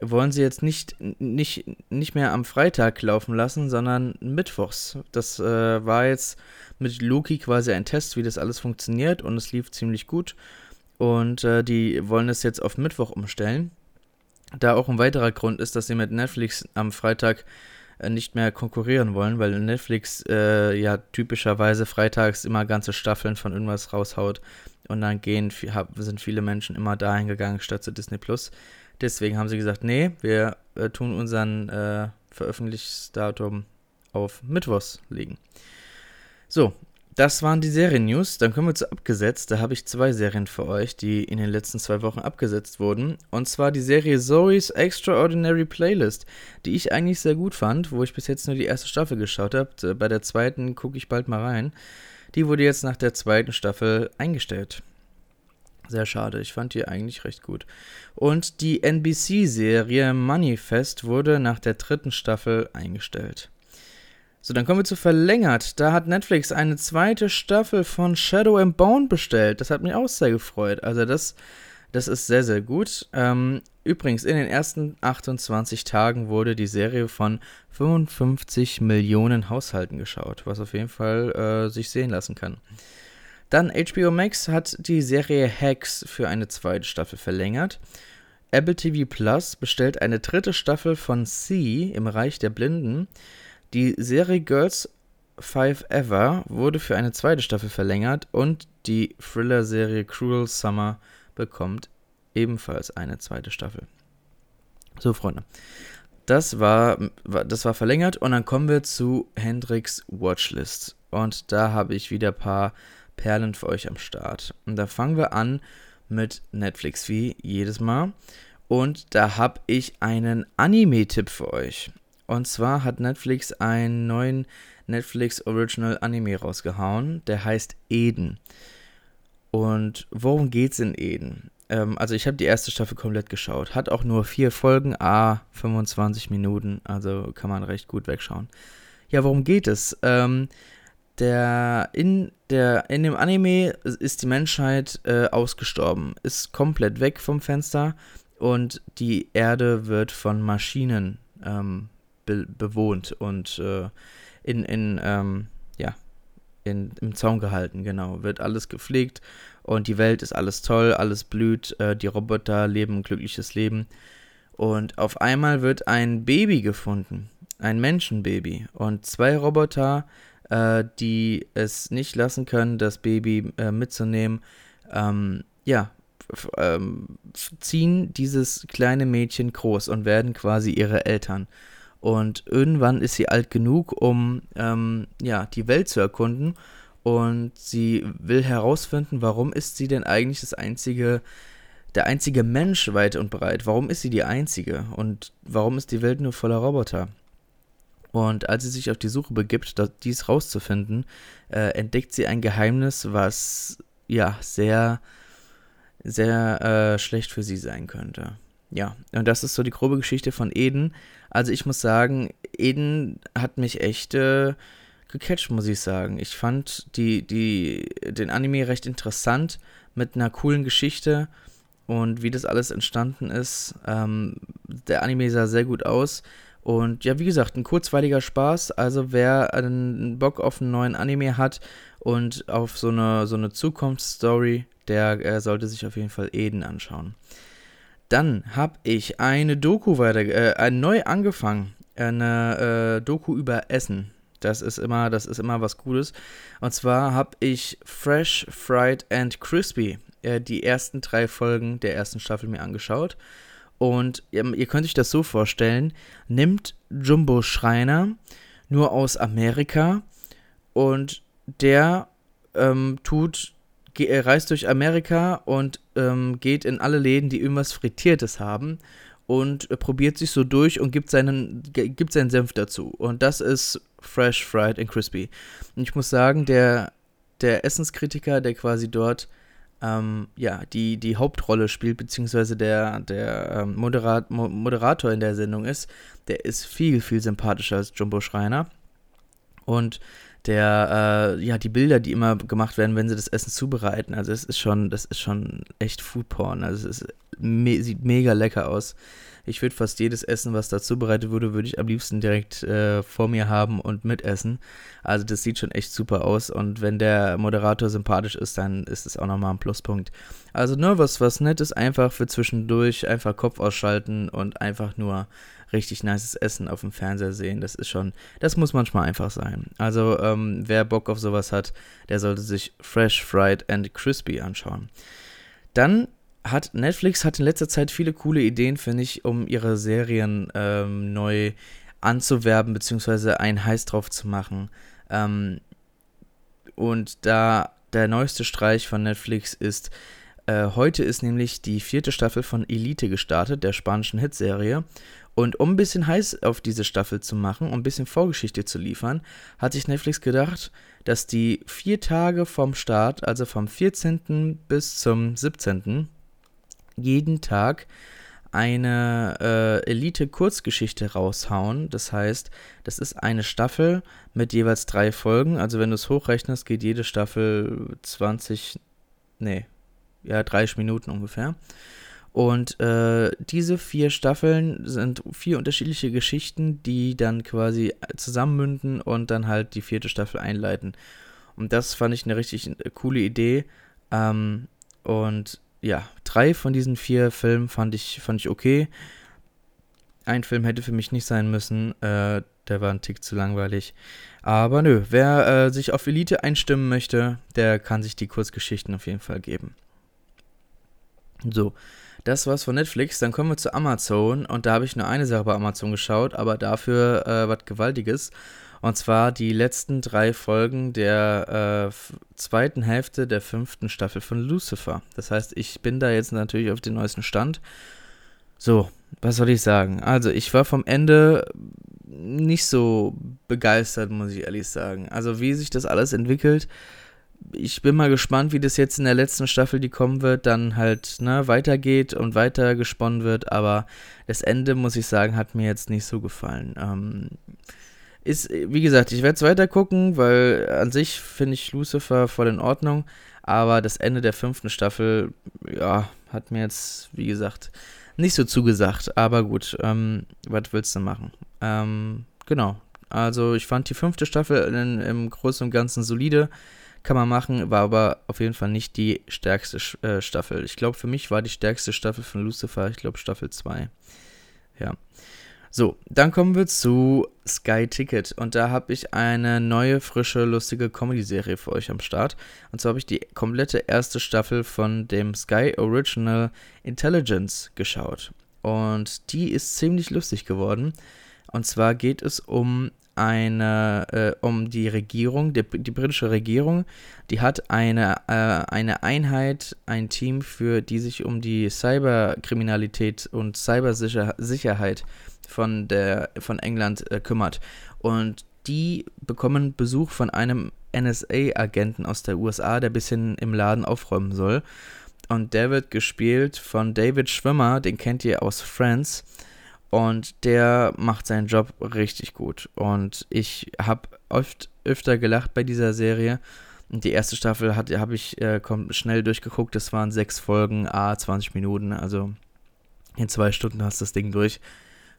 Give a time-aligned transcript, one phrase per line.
[0.00, 4.98] wollen sie jetzt nicht, nicht, nicht mehr am Freitag laufen lassen, sondern mittwochs.
[5.12, 6.38] Das äh, war jetzt
[6.78, 10.34] mit Loki quasi ein Test, wie das alles funktioniert und es lief ziemlich gut.
[10.98, 13.70] Und äh, die wollen es jetzt auf Mittwoch umstellen.
[14.58, 17.44] Da auch ein weiterer Grund ist, dass sie mit Netflix am Freitag
[18.08, 23.92] nicht mehr konkurrieren wollen, weil Netflix äh, ja typischerweise freitags immer ganze Staffeln von irgendwas
[23.92, 24.40] raushaut
[24.88, 25.52] und dann gehen,
[25.96, 28.50] sind viele Menschen immer dahin gegangen statt zu Disney Plus.
[29.00, 33.64] Deswegen haben sie gesagt, nee, wir äh, tun unseren äh, Veröffentlichungsdatum
[34.12, 35.38] auf Mittwochs legen.
[36.48, 36.72] So,
[37.14, 38.38] das waren die Serien-News.
[38.38, 39.50] Dann kommen wir zu abgesetzt.
[39.50, 43.18] Da habe ich zwei Serien für euch, die in den letzten zwei Wochen abgesetzt wurden.
[43.30, 46.24] Und zwar die Serie Zoe's Extraordinary Playlist,
[46.64, 49.54] die ich eigentlich sehr gut fand, wo ich bis jetzt nur die erste Staffel geschaut
[49.54, 49.94] habe.
[49.94, 51.72] Bei der zweiten gucke ich bald mal rein.
[52.34, 54.82] Die wurde jetzt nach der zweiten Staffel eingestellt.
[55.88, 57.66] Sehr schade, ich fand die eigentlich recht gut.
[58.14, 63.51] Und die NBC-Serie Moneyfest wurde nach der dritten Staffel eingestellt.
[64.44, 65.78] So, dann kommen wir zu verlängert.
[65.78, 69.60] Da hat Netflix eine zweite Staffel von Shadow and Bone bestellt.
[69.60, 70.82] Das hat mich auch sehr gefreut.
[70.82, 71.36] Also das,
[71.92, 73.08] das ist sehr, sehr gut.
[73.12, 77.38] Ähm, übrigens, in den ersten 28 Tagen wurde die Serie von
[77.70, 82.56] 55 Millionen Haushalten geschaut, was auf jeden Fall äh, sich sehen lassen kann.
[83.48, 87.78] Dann HBO Max hat die Serie Hacks für eine zweite Staffel verlängert.
[88.50, 93.06] Apple TV Plus bestellt eine dritte Staffel von C im Reich der Blinden.
[93.74, 94.88] Die Serie Girls
[95.38, 100.98] Five Ever wurde für eine zweite Staffel verlängert und die Thriller-Serie Cruel Summer
[101.34, 101.88] bekommt
[102.34, 103.86] ebenfalls eine zweite Staffel.
[104.98, 105.44] So, Freunde.
[106.26, 110.96] Das war, das war verlängert und dann kommen wir zu Hendrix Watchlist.
[111.10, 112.74] Und da habe ich wieder ein paar
[113.16, 114.54] Perlen für euch am Start.
[114.66, 115.60] Und da fangen wir an
[116.08, 118.12] mit Netflix wie jedes Mal.
[118.68, 121.90] Und da habe ich einen Anime-Tipp für euch.
[122.32, 124.46] Und zwar hat Netflix einen neuen
[124.86, 128.40] Netflix Original Anime rausgehauen, der heißt Eden.
[129.50, 131.50] Und worum geht's in Eden?
[131.68, 133.74] Ähm, also ich habe die erste Staffel komplett geschaut.
[133.74, 138.48] Hat auch nur vier Folgen, a 25 Minuten, also kann man recht gut wegschauen.
[139.10, 139.98] Ja, worum geht es?
[140.00, 140.48] Ähm,
[141.18, 147.42] der in der in dem Anime ist die Menschheit äh, ausgestorben, ist komplett weg vom
[147.42, 147.94] Fenster
[148.38, 151.90] und die Erde wird von Maschinen ähm,
[152.24, 153.88] be bewohnt und äh,
[154.42, 155.46] in, in ähm,
[155.78, 155.94] ja,
[156.64, 158.22] in, im Zaun gehalten, genau.
[158.22, 159.20] Wird alles gepflegt
[159.62, 163.86] und die Welt ist alles toll, alles blüht, äh, die Roboter leben ein glückliches Leben.
[164.52, 168.66] Und auf einmal wird ein Baby gefunden, ein Menschenbaby.
[168.72, 170.06] Und zwei Roboter,
[170.50, 174.40] äh, die es nicht lassen können, das Baby äh, mitzunehmen,
[174.92, 175.90] ähm, ja,
[176.56, 177.18] ähm,
[177.60, 181.46] ziehen dieses kleine Mädchen groß und werden quasi ihre Eltern.
[182.02, 186.54] Und irgendwann ist sie alt genug, um ähm, ja, die Welt zu erkunden.
[187.02, 191.22] Und sie will herausfinden, warum ist sie denn eigentlich das einzige
[191.94, 193.66] der einzige Mensch weit und breit.
[193.66, 194.86] Warum ist sie die einzige?
[194.96, 197.08] Und warum ist die Welt nur voller Roboter?
[198.12, 201.06] Und als sie sich auf die Suche begibt, dies rauszufinden,
[201.50, 205.00] äh, entdeckt sie ein Geheimnis, was ja sehr,
[206.04, 206.60] sehr
[206.94, 208.36] äh, schlecht für sie sein könnte.
[208.70, 210.94] Ja, und das ist so die grobe Geschichte von Eden.
[211.32, 214.52] Also ich muss sagen, Eden hat mich echt äh,
[215.08, 216.18] gecatcht, muss ich sagen.
[216.18, 219.58] Ich fand die, die, den Anime recht interessant
[219.94, 221.28] mit einer coolen Geschichte
[221.86, 223.74] und wie das alles entstanden ist.
[223.86, 224.36] Ähm,
[224.86, 226.22] der Anime sah sehr gut aus.
[226.62, 228.72] Und ja, wie gesagt, ein kurzweiliger Spaß.
[228.72, 231.60] Also wer einen Bock auf einen neuen Anime hat
[231.98, 236.62] und auf so eine, so eine Zukunftsstory, der äh, sollte sich auf jeden Fall Eden
[236.62, 237.14] anschauen.
[238.12, 241.74] Dann habe ich eine Doku weiter, äh, neu angefangen.
[241.96, 244.10] Eine äh, Doku über Essen.
[244.40, 246.12] Das ist immer, das ist immer was Cooles.
[246.60, 252.20] Und zwar habe ich Fresh, Fried and Crispy äh, die ersten drei Folgen der ersten
[252.20, 253.16] Staffel mir angeschaut.
[253.78, 255.94] Und ihr, ihr könnt euch das so vorstellen:
[256.28, 258.08] nimmt Jumbo Schreiner
[258.68, 260.02] nur aus Amerika
[260.74, 262.08] und der
[262.54, 263.54] ähm, tut,
[263.98, 268.78] reist durch Amerika und ähm, geht in alle Läden, die irgendwas Frittiertes haben
[269.26, 272.88] und äh, probiert sich so durch und gibt seinen, gibt seinen Senf dazu.
[272.98, 275.28] Und das ist Fresh, Fried and Crispy.
[275.76, 276.92] Und ich muss sagen, der,
[277.40, 279.28] der Essenskritiker, der quasi dort
[279.82, 285.34] ähm, ja, die, die Hauptrolle spielt, beziehungsweise der, der ähm, Moderat, Mo Moderator in der
[285.34, 285.90] Sendung ist,
[286.28, 288.68] der ist viel, viel sympathischer als Jumbo Schreiner.
[289.64, 290.00] Und
[290.46, 294.32] der, äh, ja, die Bilder, die immer gemacht werden, wenn sie das Essen zubereiten, also
[294.32, 296.64] es ist schon, das ist schon echt Foodporn.
[296.64, 298.94] Also es ist, me sieht mega lecker aus.
[299.44, 303.02] Ich würde fast jedes Essen, was da zubereitet wurde, würde ich am liebsten direkt äh,
[303.02, 304.60] vor mir haben und mitessen.
[305.02, 309.04] Also das sieht schon echt super aus und wenn der Moderator sympathisch ist, dann ist
[309.04, 310.12] es auch nochmal ein Pluspunkt.
[310.52, 315.26] Also nur was, was Nettes, einfach für zwischendurch, einfach Kopf ausschalten und einfach nur
[315.72, 317.60] richtig nices Essen auf dem Fernseher sehen.
[317.60, 319.66] Das ist schon, das muss manchmal einfach sein.
[319.78, 321.72] Also ähm, wer Bock auf sowas hat,
[322.08, 324.88] der sollte sich Fresh, Fried and Crispy anschauen.
[325.74, 326.08] Dann
[326.44, 331.12] hat Netflix hat in letzter Zeit viele coole Ideen, finde ich, um ihre Serien ähm,
[331.12, 331.52] neu
[332.00, 334.68] anzuwerben, beziehungsweise einen Heiß drauf zu machen.
[335.08, 335.60] Ähm,
[336.74, 339.90] und da der neueste Streich von Netflix ist,
[340.46, 344.84] äh, heute ist nämlich die vierte Staffel von Elite gestartet, der spanischen Hitserie.
[345.34, 348.78] Und um ein bisschen heiß auf diese Staffel zu machen, um ein bisschen Vorgeschichte zu
[348.78, 349.22] liefern,
[349.58, 350.70] hat sich Netflix gedacht,
[351.04, 354.58] dass die vier Tage vom Start, also vom 14.
[354.68, 356.08] bis zum 17.,
[356.96, 357.86] jeden Tag
[358.52, 361.88] eine äh, Elite-Kurzgeschichte raushauen.
[361.88, 362.50] Das heißt,
[362.84, 364.02] das ist eine Staffel
[364.34, 365.56] mit jeweils drei Folgen.
[365.56, 368.78] Also wenn du es hochrechnest, geht jede Staffel 20,
[369.38, 369.64] nee,
[370.22, 371.54] ja, 30 Minuten ungefähr.
[372.32, 379.46] Und äh, diese vier Staffeln sind vier unterschiedliche Geschichten, die dann quasi zusammenmünden und dann
[379.46, 380.94] halt die vierte Staffel einleiten.
[381.56, 383.66] Und das fand ich eine richtig äh, coole Idee.
[384.10, 384.68] Ähm,
[385.02, 388.88] und ja, drei von diesen vier Filmen fand ich, fand ich okay.
[390.24, 393.92] Ein Film hätte für mich nicht sein müssen, äh, der war ein Tick zu langweilig.
[394.40, 399.06] Aber nö, wer äh, sich auf Elite einstimmen möchte, der kann sich die Kurzgeschichten auf
[399.06, 399.74] jeden Fall geben.
[401.50, 401.74] So,
[402.24, 403.18] das war's von Netflix.
[403.18, 406.34] Dann kommen wir zu Amazon und da habe ich nur eine Sache bei Amazon geschaut,
[406.34, 408.30] aber dafür äh, was Gewaltiges.
[408.80, 415.02] Und zwar die letzten drei Folgen der äh, zweiten Hälfte der fünften Staffel von Lucifer.
[415.14, 417.60] Das heißt, ich bin da jetzt natürlich auf dem neuesten Stand.
[418.58, 420.02] So, was soll ich sagen?
[420.02, 421.44] Also, ich war vom Ende
[422.04, 425.08] nicht so begeistert, muss ich ehrlich sagen.
[425.08, 426.66] Also, wie sich das alles entwickelt,
[427.52, 430.76] ich bin mal gespannt, wie das jetzt in der letzten Staffel, die kommen wird, dann
[430.76, 433.52] halt ne, weitergeht und weiter gesponnen wird.
[433.52, 433.86] Aber
[434.26, 436.74] das Ende, muss ich sagen, hat mir jetzt nicht so gefallen.
[436.80, 437.28] Ähm,
[438.24, 442.48] ist, wie gesagt, ich werde es weiter gucken, weil an sich finde ich Lucifer voll
[442.48, 443.04] in Ordnung.
[443.42, 445.32] Aber das Ende der fünften Staffel,
[445.68, 447.72] ja, hat mir jetzt, wie gesagt,
[448.16, 449.16] nicht so zugesagt.
[449.16, 451.32] Aber gut, ähm, was willst du machen?
[451.60, 452.76] Ähm, genau.
[453.08, 456.48] Also, ich fand die fünfte Staffel in, im Großen und Ganzen solide.
[457.02, 460.64] Kann man machen, war aber auf jeden Fall nicht die stärkste äh, Staffel.
[460.64, 463.88] Ich glaube, für mich war die stärkste Staffel von Lucifer, ich glaube, Staffel 2.
[464.78, 464.94] Ja.
[465.74, 468.32] So, dann kommen wir zu Sky Ticket.
[468.32, 472.36] Und da habe ich eine neue, frische, lustige Comedy-Serie für euch am Start.
[472.72, 476.50] Und zwar habe ich die komplette erste Staffel von dem Sky Original
[476.82, 478.32] Intelligence geschaut.
[478.60, 480.92] Und die ist ziemlich lustig geworden.
[481.50, 486.84] Und zwar geht es um eine, äh, um die Regierung, die, die, britische Regierung,
[487.30, 493.56] die hat eine, äh, eine Einheit, ein Team, für die sich um die Cyberkriminalität und
[493.56, 495.04] Cybersicherheit
[495.46, 497.60] von, der, von England äh, kümmert.
[497.98, 504.32] Und die bekommen Besuch von einem NSA-Agenten aus der USA, der bisschen im Laden aufräumen
[504.32, 504.62] soll.
[505.28, 509.24] Und der wird gespielt von David Schwimmer, den kennt ihr aus Friends.
[509.92, 512.70] Und der macht seinen Job richtig gut.
[512.74, 516.40] Und ich habe öfter gelacht bei dieser Serie.
[516.88, 519.74] Die erste Staffel habe ich äh, schnell durchgeguckt.
[519.74, 521.92] Das waren sechs Folgen, a 20 Minuten.
[521.92, 522.32] Also
[523.18, 524.60] in zwei Stunden hast du das Ding durch.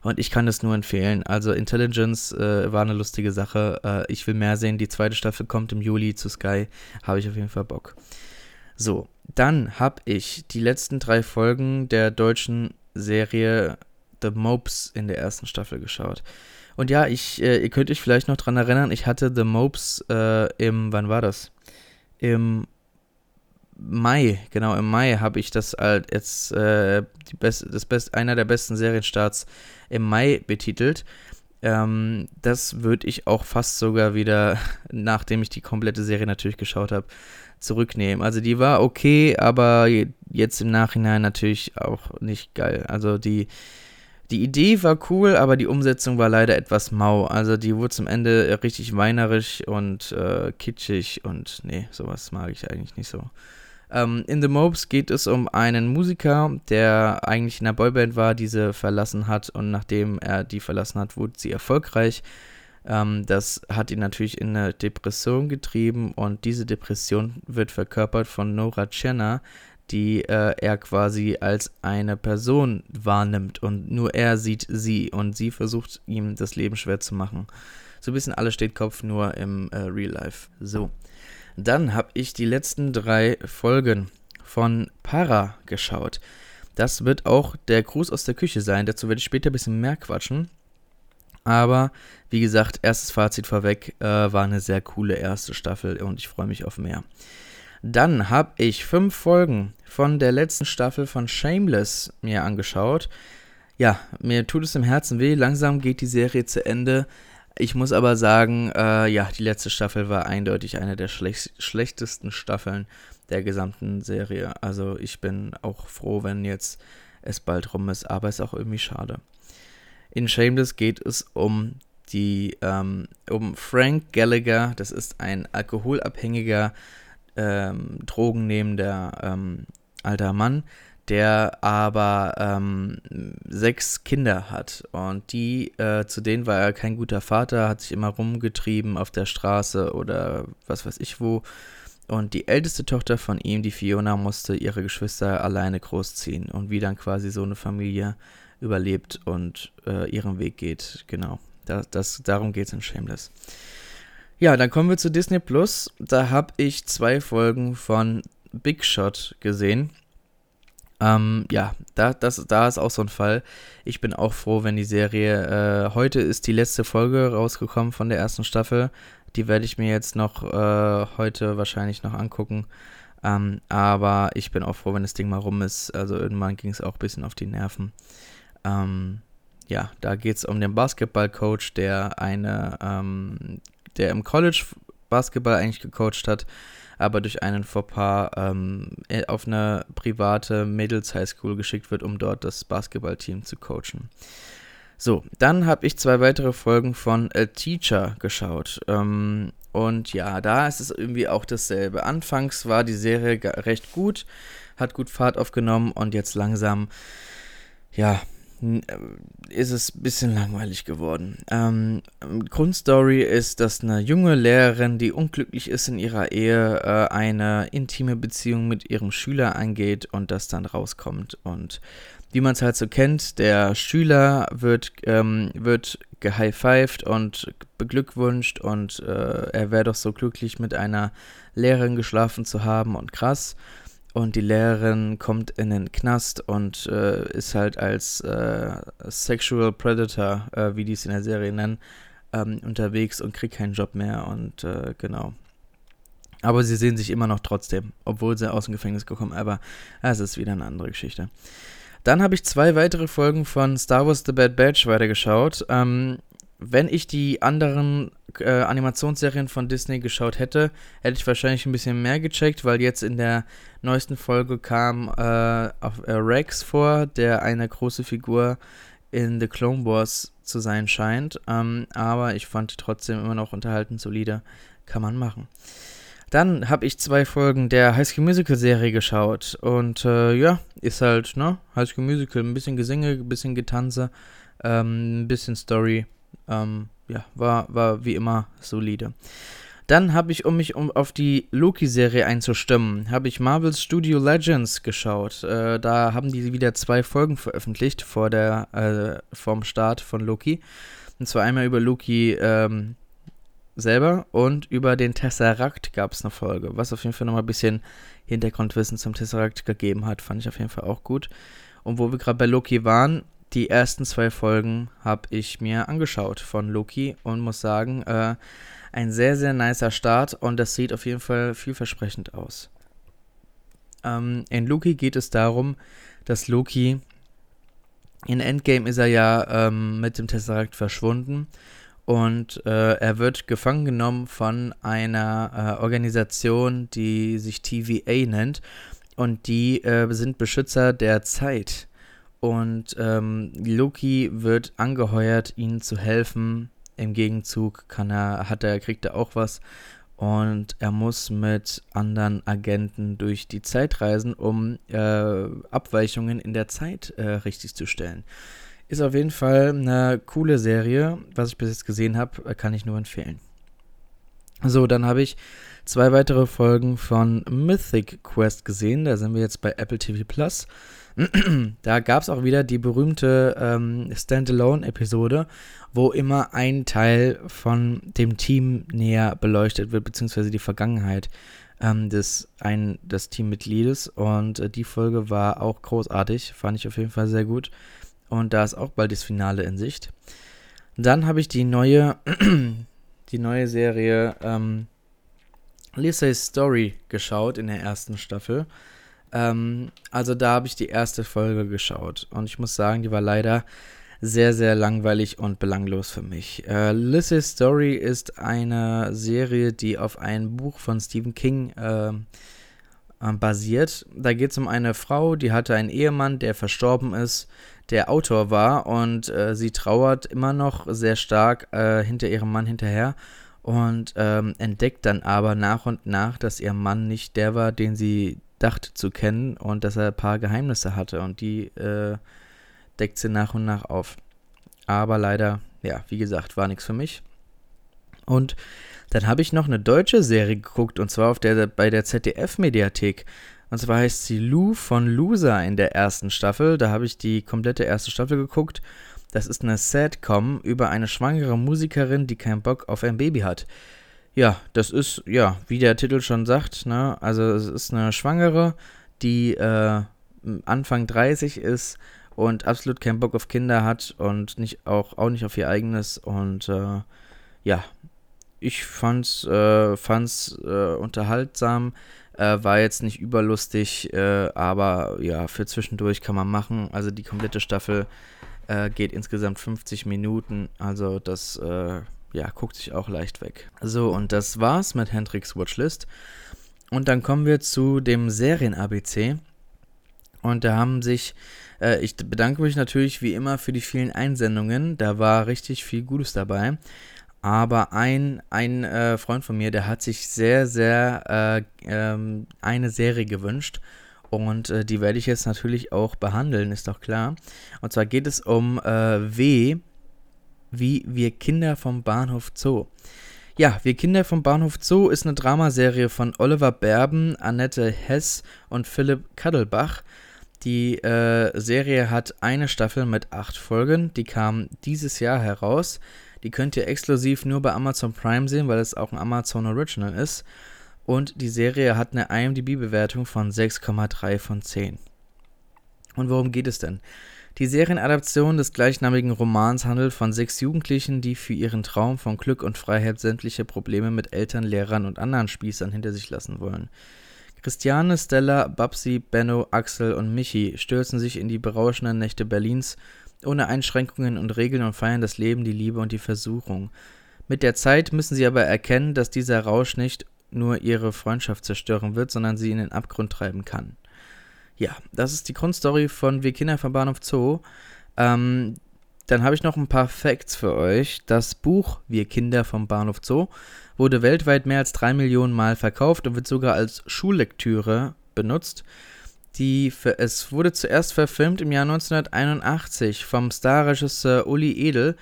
[0.01, 1.21] Und ich kann das nur empfehlen.
[1.21, 3.79] Also Intelligence äh, war eine lustige Sache.
[3.83, 4.79] Äh, ich will mehr sehen.
[4.79, 6.67] Die zweite Staffel kommt im Juli zu Sky.
[7.03, 7.95] Habe ich auf jeden Fall Bock.
[8.75, 13.77] So, dann habe ich die letzten drei Folgen der deutschen Serie
[14.23, 16.23] The Mopes in der ersten Staffel geschaut.
[16.75, 20.03] Und ja, ich, äh, ihr könnt euch vielleicht noch dran erinnern, ich hatte The Mopes
[20.09, 21.51] äh, im, wann war das?
[22.17, 22.65] Im
[23.75, 28.35] Mai, genau, im Mai habe ich das als jetzt äh, die best, das best, einer
[28.35, 29.45] der besten Serienstarts
[29.89, 31.05] im Mai betitelt.
[31.61, 34.57] Ähm, das würde ich auch fast sogar wieder,
[34.91, 37.07] nachdem ich die komplette Serie natürlich geschaut habe,
[37.59, 38.23] zurücknehmen.
[38.23, 39.87] Also die war okay, aber
[40.29, 42.85] jetzt im Nachhinein natürlich auch nicht geil.
[42.87, 43.47] Also die,
[44.33, 47.25] die Idee war cool, aber die Umsetzung war leider etwas mau.
[47.25, 52.69] Also die wurde zum Ende richtig weinerisch und äh, kitschig und nee, sowas mag ich
[52.71, 53.29] eigentlich nicht so.
[53.91, 58.33] Ähm, in The Mopes geht es um einen Musiker, der eigentlich in einer Boyband war,
[58.33, 62.23] diese verlassen hat und nachdem er die verlassen hat, wurde sie erfolgreich.
[62.85, 68.55] Ähm, das hat ihn natürlich in eine Depression getrieben und diese Depression wird verkörpert von
[68.55, 69.43] Nora Tcherner,
[69.91, 75.51] die äh, er quasi als eine Person wahrnimmt und nur er sieht sie und sie
[75.51, 77.47] versucht ihm das Leben schwer zu machen.
[77.99, 80.49] So ein bisschen alles steht Kopf nur im äh, Real Life.
[80.59, 80.91] So.
[81.55, 84.09] Dann habe ich die letzten drei Folgen
[84.43, 86.19] von Para geschaut.
[86.75, 88.85] Das wird auch der Gruß aus der Küche sein.
[88.85, 90.49] Dazu werde ich später ein bisschen mehr quatschen.
[91.43, 91.91] Aber
[92.29, 96.47] wie gesagt, erstes Fazit vorweg, äh, war eine sehr coole erste Staffel und ich freue
[96.47, 97.03] mich auf mehr.
[97.85, 103.09] Dann habe ich fünf Folgen von der letzten Staffel von Shameless mir angeschaut.
[103.77, 105.33] Ja, mir tut es im Herzen weh.
[105.33, 107.07] Langsam geht die Serie zu Ende.
[107.57, 112.31] Ich muss aber sagen, äh, ja, die letzte Staffel war eindeutig eine der schlech schlechtesten
[112.31, 112.87] Staffeln
[113.29, 114.53] der gesamten Serie.
[114.61, 116.81] Also ich bin auch froh, wenn jetzt
[117.21, 119.19] es bald rum ist, aber es ist auch irgendwie schade.
[120.09, 121.75] In Shameless geht es um
[122.13, 124.71] die ähm, um Frank Gallagher.
[124.77, 126.73] Das ist ein alkoholabhängiger
[127.35, 129.65] ähm, drogennehmender ähm,
[130.03, 130.63] alter Mann,
[131.09, 132.97] der aber ähm,
[133.47, 134.83] sechs Kinder hat.
[134.91, 139.11] Und die, äh, zu denen war er kein guter Vater, hat sich immer rumgetrieben auf
[139.11, 141.43] der Straße oder was weiß ich wo.
[142.07, 146.49] Und die älteste Tochter von ihm, die Fiona, musste ihre Geschwister alleine großziehen.
[146.49, 148.15] Und wie dann quasi so eine Familie
[148.59, 151.05] überlebt und äh, ihren Weg geht.
[151.07, 151.39] Genau.
[151.65, 153.31] Das, das, darum geht es in Shameless.
[154.39, 155.91] Ja, dann kommen wir zu Disney Plus.
[155.99, 159.91] Da habe ich zwei Folgen von Big Shot gesehen.
[160.99, 163.43] Ähm, ja, da, das, da ist auch so ein Fall.
[163.83, 165.87] Ich bin auch froh, wenn die Serie.
[165.87, 168.89] Äh, heute ist die letzte Folge rausgekommen von der ersten Staffel.
[169.35, 172.67] Die werde ich mir jetzt noch äh, heute wahrscheinlich noch angucken.
[173.23, 175.91] Ähm, aber ich bin auch froh, wenn das Ding mal rum ist.
[175.91, 177.91] Also irgendwann ging es auch ein bisschen auf die Nerven.
[178.63, 179.21] Ähm,
[179.67, 183.61] ja, da geht es um den Basketballcoach, der eine ähm,
[183.97, 184.65] der im College
[185.09, 186.45] Basketball eigentlich gecoacht hat,
[186.97, 192.17] aber durch einen Fauxpas ähm, äh, auf eine private Mädels High School geschickt wird, um
[192.17, 194.09] dort das Basketballteam zu coachen.
[194.97, 198.79] So, dann habe ich zwei weitere Folgen von A Teacher geschaut.
[198.87, 202.03] Ähm, und ja, da ist es irgendwie auch dasselbe.
[202.05, 204.25] Anfangs war die Serie recht gut,
[204.77, 206.87] hat gut Fahrt aufgenommen und jetzt langsam,
[207.91, 208.21] ja,
[209.49, 211.37] ist es ein bisschen langweilig geworden.
[211.49, 212.01] Ähm,
[212.49, 218.15] Grundstory ist, dass eine junge Lehrerin, die unglücklich ist in ihrer Ehe, äh, eine intime
[218.15, 221.37] Beziehung mit ihrem Schüler eingeht und das dann rauskommt.
[221.43, 221.81] Und
[222.31, 228.99] wie man es halt so kennt, der Schüler wird, ähm, wird gehighfived und beglückwünscht und
[228.99, 231.11] äh, er wäre doch so glücklich mit einer
[231.53, 233.55] Lehrerin geschlafen zu haben und krass
[234.13, 238.77] und die Lehrerin kommt in den Knast und äh, ist halt als äh,
[239.09, 241.79] Sexual Predator, äh, wie die es in der Serie nennen,
[242.31, 245.33] ähm, unterwegs und kriegt keinen Job mehr und äh, genau.
[246.43, 249.59] Aber sie sehen sich immer noch trotzdem, obwohl sie aus dem Gefängnis gekommen, aber
[250.01, 251.29] es ist wieder eine andere Geschichte.
[252.03, 255.65] Dann habe ich zwei weitere Folgen von Star Wars The Bad Batch weitergeschaut.
[255.69, 256.17] Ähm,
[256.71, 260.71] wenn ich die anderen äh, Animationsserien von Disney geschaut hätte,
[261.01, 263.45] hätte ich wahrscheinlich ein bisschen mehr gecheckt, weil jetzt in der
[263.81, 268.57] neuesten Folge kam äh, auf, äh, Rex vor, der eine große Figur
[269.11, 271.39] in The Clone Wars zu sein scheint.
[271.47, 274.41] Ähm, aber ich fand die trotzdem immer noch unterhaltend solide.
[274.85, 275.47] Kann man machen.
[276.29, 279.55] Dann habe ich zwei Folgen der High School Musical Serie geschaut.
[279.61, 281.59] Und äh, ja, ist halt, ne?
[281.75, 284.09] High School Musical, ein bisschen Gesinge, ein bisschen Getanze,
[284.63, 286.07] ähm, ein bisschen Story.
[286.47, 289.13] Ähm, ja, war, war wie immer solide.
[289.87, 294.81] Dann habe ich, um mich um auf die Loki-Serie einzustimmen, habe ich Marvel's Studio Legends
[294.81, 295.43] geschaut.
[295.43, 300.61] Äh, da haben die wieder zwei Folgen veröffentlicht vor der, äh, vorm Start von Loki.
[301.19, 302.95] Und zwar einmal über Loki ähm,
[303.75, 307.47] selber und über den Tesseract gab es eine Folge, was auf jeden Fall nochmal ein
[307.47, 307.81] bisschen
[308.25, 310.21] Hintergrundwissen zum Tesseract gegeben hat.
[310.21, 311.29] Fand ich auf jeden Fall auch gut.
[311.83, 316.39] Und wo wir gerade bei Loki waren, die ersten zwei Folgen habe ich mir angeschaut
[316.39, 318.35] von Loki und muss sagen, äh,
[318.91, 322.69] ein sehr, sehr nicer Start und das sieht auf jeden Fall vielversprechend aus.
[324.03, 325.75] Ähm, in Loki geht es darum,
[326.25, 326.99] dass Loki
[328.25, 331.47] in Endgame ist er ja ähm, mit dem Tesseract verschwunden
[332.05, 338.61] und äh, er wird gefangen genommen von einer äh, Organisation, die sich TVA nennt
[339.15, 341.87] und die äh, sind Beschützer der Zeit.
[342.43, 346.71] Und ähm, Loki wird angeheuert, ihnen zu helfen.
[346.97, 349.61] Im Gegenzug kann er, hat er, kriegt er auch was.
[350.17, 356.67] Und er muss mit anderen Agenten durch die Zeit reisen, um äh, Abweichungen in der
[356.67, 358.25] Zeit äh, richtig zu stellen.
[358.89, 361.19] Ist auf jeden Fall eine coole Serie.
[361.35, 363.39] Was ich bis jetzt gesehen habe, kann ich nur empfehlen.
[364.65, 365.37] So, dann habe ich
[365.85, 369.05] zwei weitere Folgen von Mythic Quest gesehen.
[369.05, 370.67] Da sind wir jetzt bei Apple TV Plus.
[371.81, 375.47] Da gab es auch wieder die berühmte ähm, Standalone-Episode,
[375.93, 381.29] wo immer ein Teil von dem Team näher beleuchtet wird, beziehungsweise die Vergangenheit
[381.79, 384.07] ähm, des, ein, des Teammitgliedes.
[384.07, 387.69] Und äh, die Folge war auch großartig, fand ich auf jeden Fall sehr gut.
[388.29, 390.09] Und da ist auch bald das Finale in Sicht.
[390.97, 392.17] Dann habe ich die neue,
[393.29, 394.87] die neue Serie ähm,
[395.95, 398.65] Lissa's Story geschaut in der ersten Staffel.
[399.33, 403.21] Ähm, also da habe ich die erste Folge geschaut und ich muss sagen, die war
[403.21, 403.65] leider
[404.21, 406.65] sehr, sehr langweilig und belanglos für mich.
[406.65, 412.13] Äh, Lissa's Story ist eine Serie, die auf einem Buch von Stephen King äh,
[413.33, 414.05] basiert.
[414.15, 417.49] Da geht es um eine Frau, die hatte einen Ehemann, der verstorben ist,
[417.89, 422.65] der Autor war und äh, sie trauert immer noch sehr stark äh, hinter ihrem Mann
[422.65, 423.15] hinterher
[423.61, 427.95] und ähm, entdeckt dann aber nach und nach, dass ihr Mann nicht der war, den
[427.95, 432.17] sie dachte zu kennen und dass er ein paar Geheimnisse hatte und die äh,
[432.99, 434.17] deckt sie nach und nach auf.
[434.85, 437.21] Aber leider, ja, wie gesagt, war nichts für mich.
[438.25, 438.55] Und
[439.09, 443.25] dann habe ich noch eine deutsche Serie geguckt und zwar auf der, bei der ZDF-Mediathek.
[443.69, 446.77] Und zwar heißt sie Lou von Loser in der ersten Staffel.
[446.77, 448.81] Da habe ich die komplette erste Staffel geguckt.
[449.31, 453.65] Das ist eine Sadcom über eine schwangere Musikerin, die keinen Bock auf ein Baby hat.
[454.35, 457.17] Ja, das ist, ja, wie der Titel schon sagt, ne?
[457.21, 458.73] Also es ist eine Schwangere,
[459.21, 460.01] die äh,
[460.65, 461.99] Anfang 30 ist
[462.35, 466.17] und absolut keinen Bock auf Kinder hat und nicht auch, auch nicht auf ihr eigenes.
[466.17, 467.01] Und äh,
[467.63, 467.83] ja,
[468.59, 471.93] ich fand's, äh, fand's äh, unterhaltsam.
[472.35, 476.89] Äh, war jetzt nicht überlustig, äh, aber ja, für zwischendurch kann man machen.
[476.91, 478.07] Also die komplette Staffel
[478.67, 480.69] äh, geht insgesamt 50 Minuten.
[480.79, 482.01] Also das äh,
[482.33, 483.69] ja, guckt sich auch leicht weg.
[483.81, 486.07] So, und das war's mit Hendrix Watchlist.
[486.89, 489.37] Und dann kommen wir zu dem Serien-ABC.
[490.41, 491.35] Und da haben sich,
[491.79, 494.97] äh, ich bedanke mich natürlich wie immer für die vielen Einsendungen.
[494.97, 496.77] Da war richtig viel Gutes dabei.
[497.41, 502.89] Aber ein, ein äh, Freund von mir, der hat sich sehr, sehr äh, ähm, eine
[502.89, 503.79] Serie gewünscht.
[504.29, 507.35] Und äh, die werde ich jetzt natürlich auch behandeln, ist doch klar.
[507.81, 509.77] Und zwar geht es um äh, W
[510.73, 512.87] wie Wir Kinder vom Bahnhof Zoo.
[513.57, 518.87] Ja, Wir Kinder vom Bahnhof Zoo ist eine Dramaserie von Oliver Berben, Annette Hess und
[518.87, 520.01] Philipp Kaddelbach.
[520.63, 525.99] Die äh, Serie hat eine Staffel mit acht Folgen, die kam dieses Jahr heraus.
[526.41, 530.13] Die könnt ihr exklusiv nur bei Amazon Prime sehen, weil es auch ein Amazon Original
[530.13, 530.43] ist.
[531.05, 534.97] Und die Serie hat eine IMDb-Bewertung von 6,3 von 10.
[536.15, 537.01] Und worum geht es denn?
[537.59, 542.63] Die Serienadaption des gleichnamigen Romans handelt von sechs Jugendlichen, die für ihren Traum von Glück
[542.63, 546.89] und Freiheit sämtliche Probleme mit Eltern, Lehrern und anderen Spießern hinter sich lassen wollen.
[547.61, 552.97] Christiane, Stella, Babsi, Benno, Axel und Michi stürzen sich in die berauschenden Nächte Berlins,
[553.45, 556.89] ohne Einschränkungen und Regeln und feiern das Leben, die Liebe und die Versuchung.
[557.47, 562.15] Mit der Zeit müssen sie aber erkennen, dass dieser Rausch nicht nur ihre Freundschaft zerstören
[562.15, 563.95] wird, sondern sie in den Abgrund treiben kann.
[564.77, 567.59] Ja, das ist die Grundstory von Wir Kinder vom Bahnhof Zoo.
[568.17, 568.75] Ähm,
[569.27, 571.21] dann habe ich noch ein paar Facts für euch.
[571.25, 573.47] Das Buch Wir Kinder vom Bahnhof Zoo
[573.97, 578.83] wurde weltweit mehr als drei Millionen Mal verkauft und wird sogar als Schullektüre benutzt.
[579.55, 585.15] Die, es wurde zuerst verfilmt im Jahr 1981 vom Starregisseur Uli Edel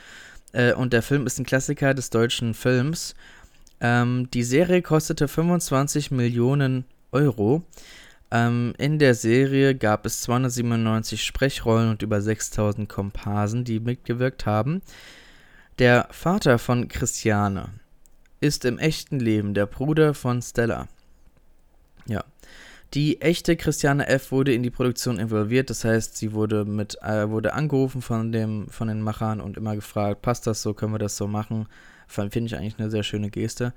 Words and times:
äh, 0.53 0.73
und 0.73 0.93
der 0.93 1.01
Film 1.01 1.27
ist 1.27 1.37
ein 1.37 1.45
Klassiker 1.45 1.93
des 1.93 2.09
deutschen 2.09 2.53
Films. 2.53 3.13
Ähm, 3.81 4.29
die 4.33 4.43
Serie 4.43 4.81
kostete 4.81 5.27
25 5.27 6.11
Millionen 6.11 6.85
Euro. 7.11 7.63
Ähm, 8.31 8.73
in 8.77 8.97
der 8.97 9.13
Serie 9.13 9.75
gab 9.75 10.05
es 10.05 10.21
297 10.21 11.23
Sprechrollen 11.23 11.89
und 11.89 12.01
über 12.01 12.21
6000 12.21 12.87
Komparsen, 12.87 13.65
die 13.65 13.79
mitgewirkt 13.79 14.45
haben. 14.45 14.81
Der 15.79 16.07
Vater 16.11 16.57
von 16.57 16.87
Christiane 16.87 17.69
ist 18.39 18.65
im 18.65 18.79
echten 18.79 19.19
Leben 19.19 19.53
der 19.53 19.65
Bruder 19.65 20.13
von 20.13 20.41
Stella. 20.41 20.87
Ja. 22.05 22.23
Die 22.93 23.21
echte 23.21 23.55
Christiane 23.55 24.07
F. 24.07 24.31
wurde 24.31 24.53
in 24.53 24.63
die 24.63 24.69
Produktion 24.69 25.17
involviert, 25.17 25.69
das 25.69 25.85
heißt, 25.85 26.17
sie 26.17 26.33
wurde 26.33 26.65
mit 26.65 27.01
äh, 27.01 27.29
wurde 27.29 27.53
angerufen 27.53 28.01
von 28.01 28.33
dem 28.33 28.67
von 28.67 28.89
den 28.89 29.01
Machern 29.01 29.39
und 29.39 29.55
immer 29.55 29.75
gefragt, 29.75 30.21
passt 30.21 30.45
das 30.45 30.61
so, 30.61 30.73
können 30.73 30.93
wir 30.93 30.99
das 30.99 31.15
so 31.15 31.27
machen? 31.27 31.67
Finde 32.07 32.41
ich 32.41 32.55
eigentlich 32.55 32.77
eine 32.79 32.89
sehr 32.89 33.03
schöne 33.03 33.29
Geste. 33.29 33.73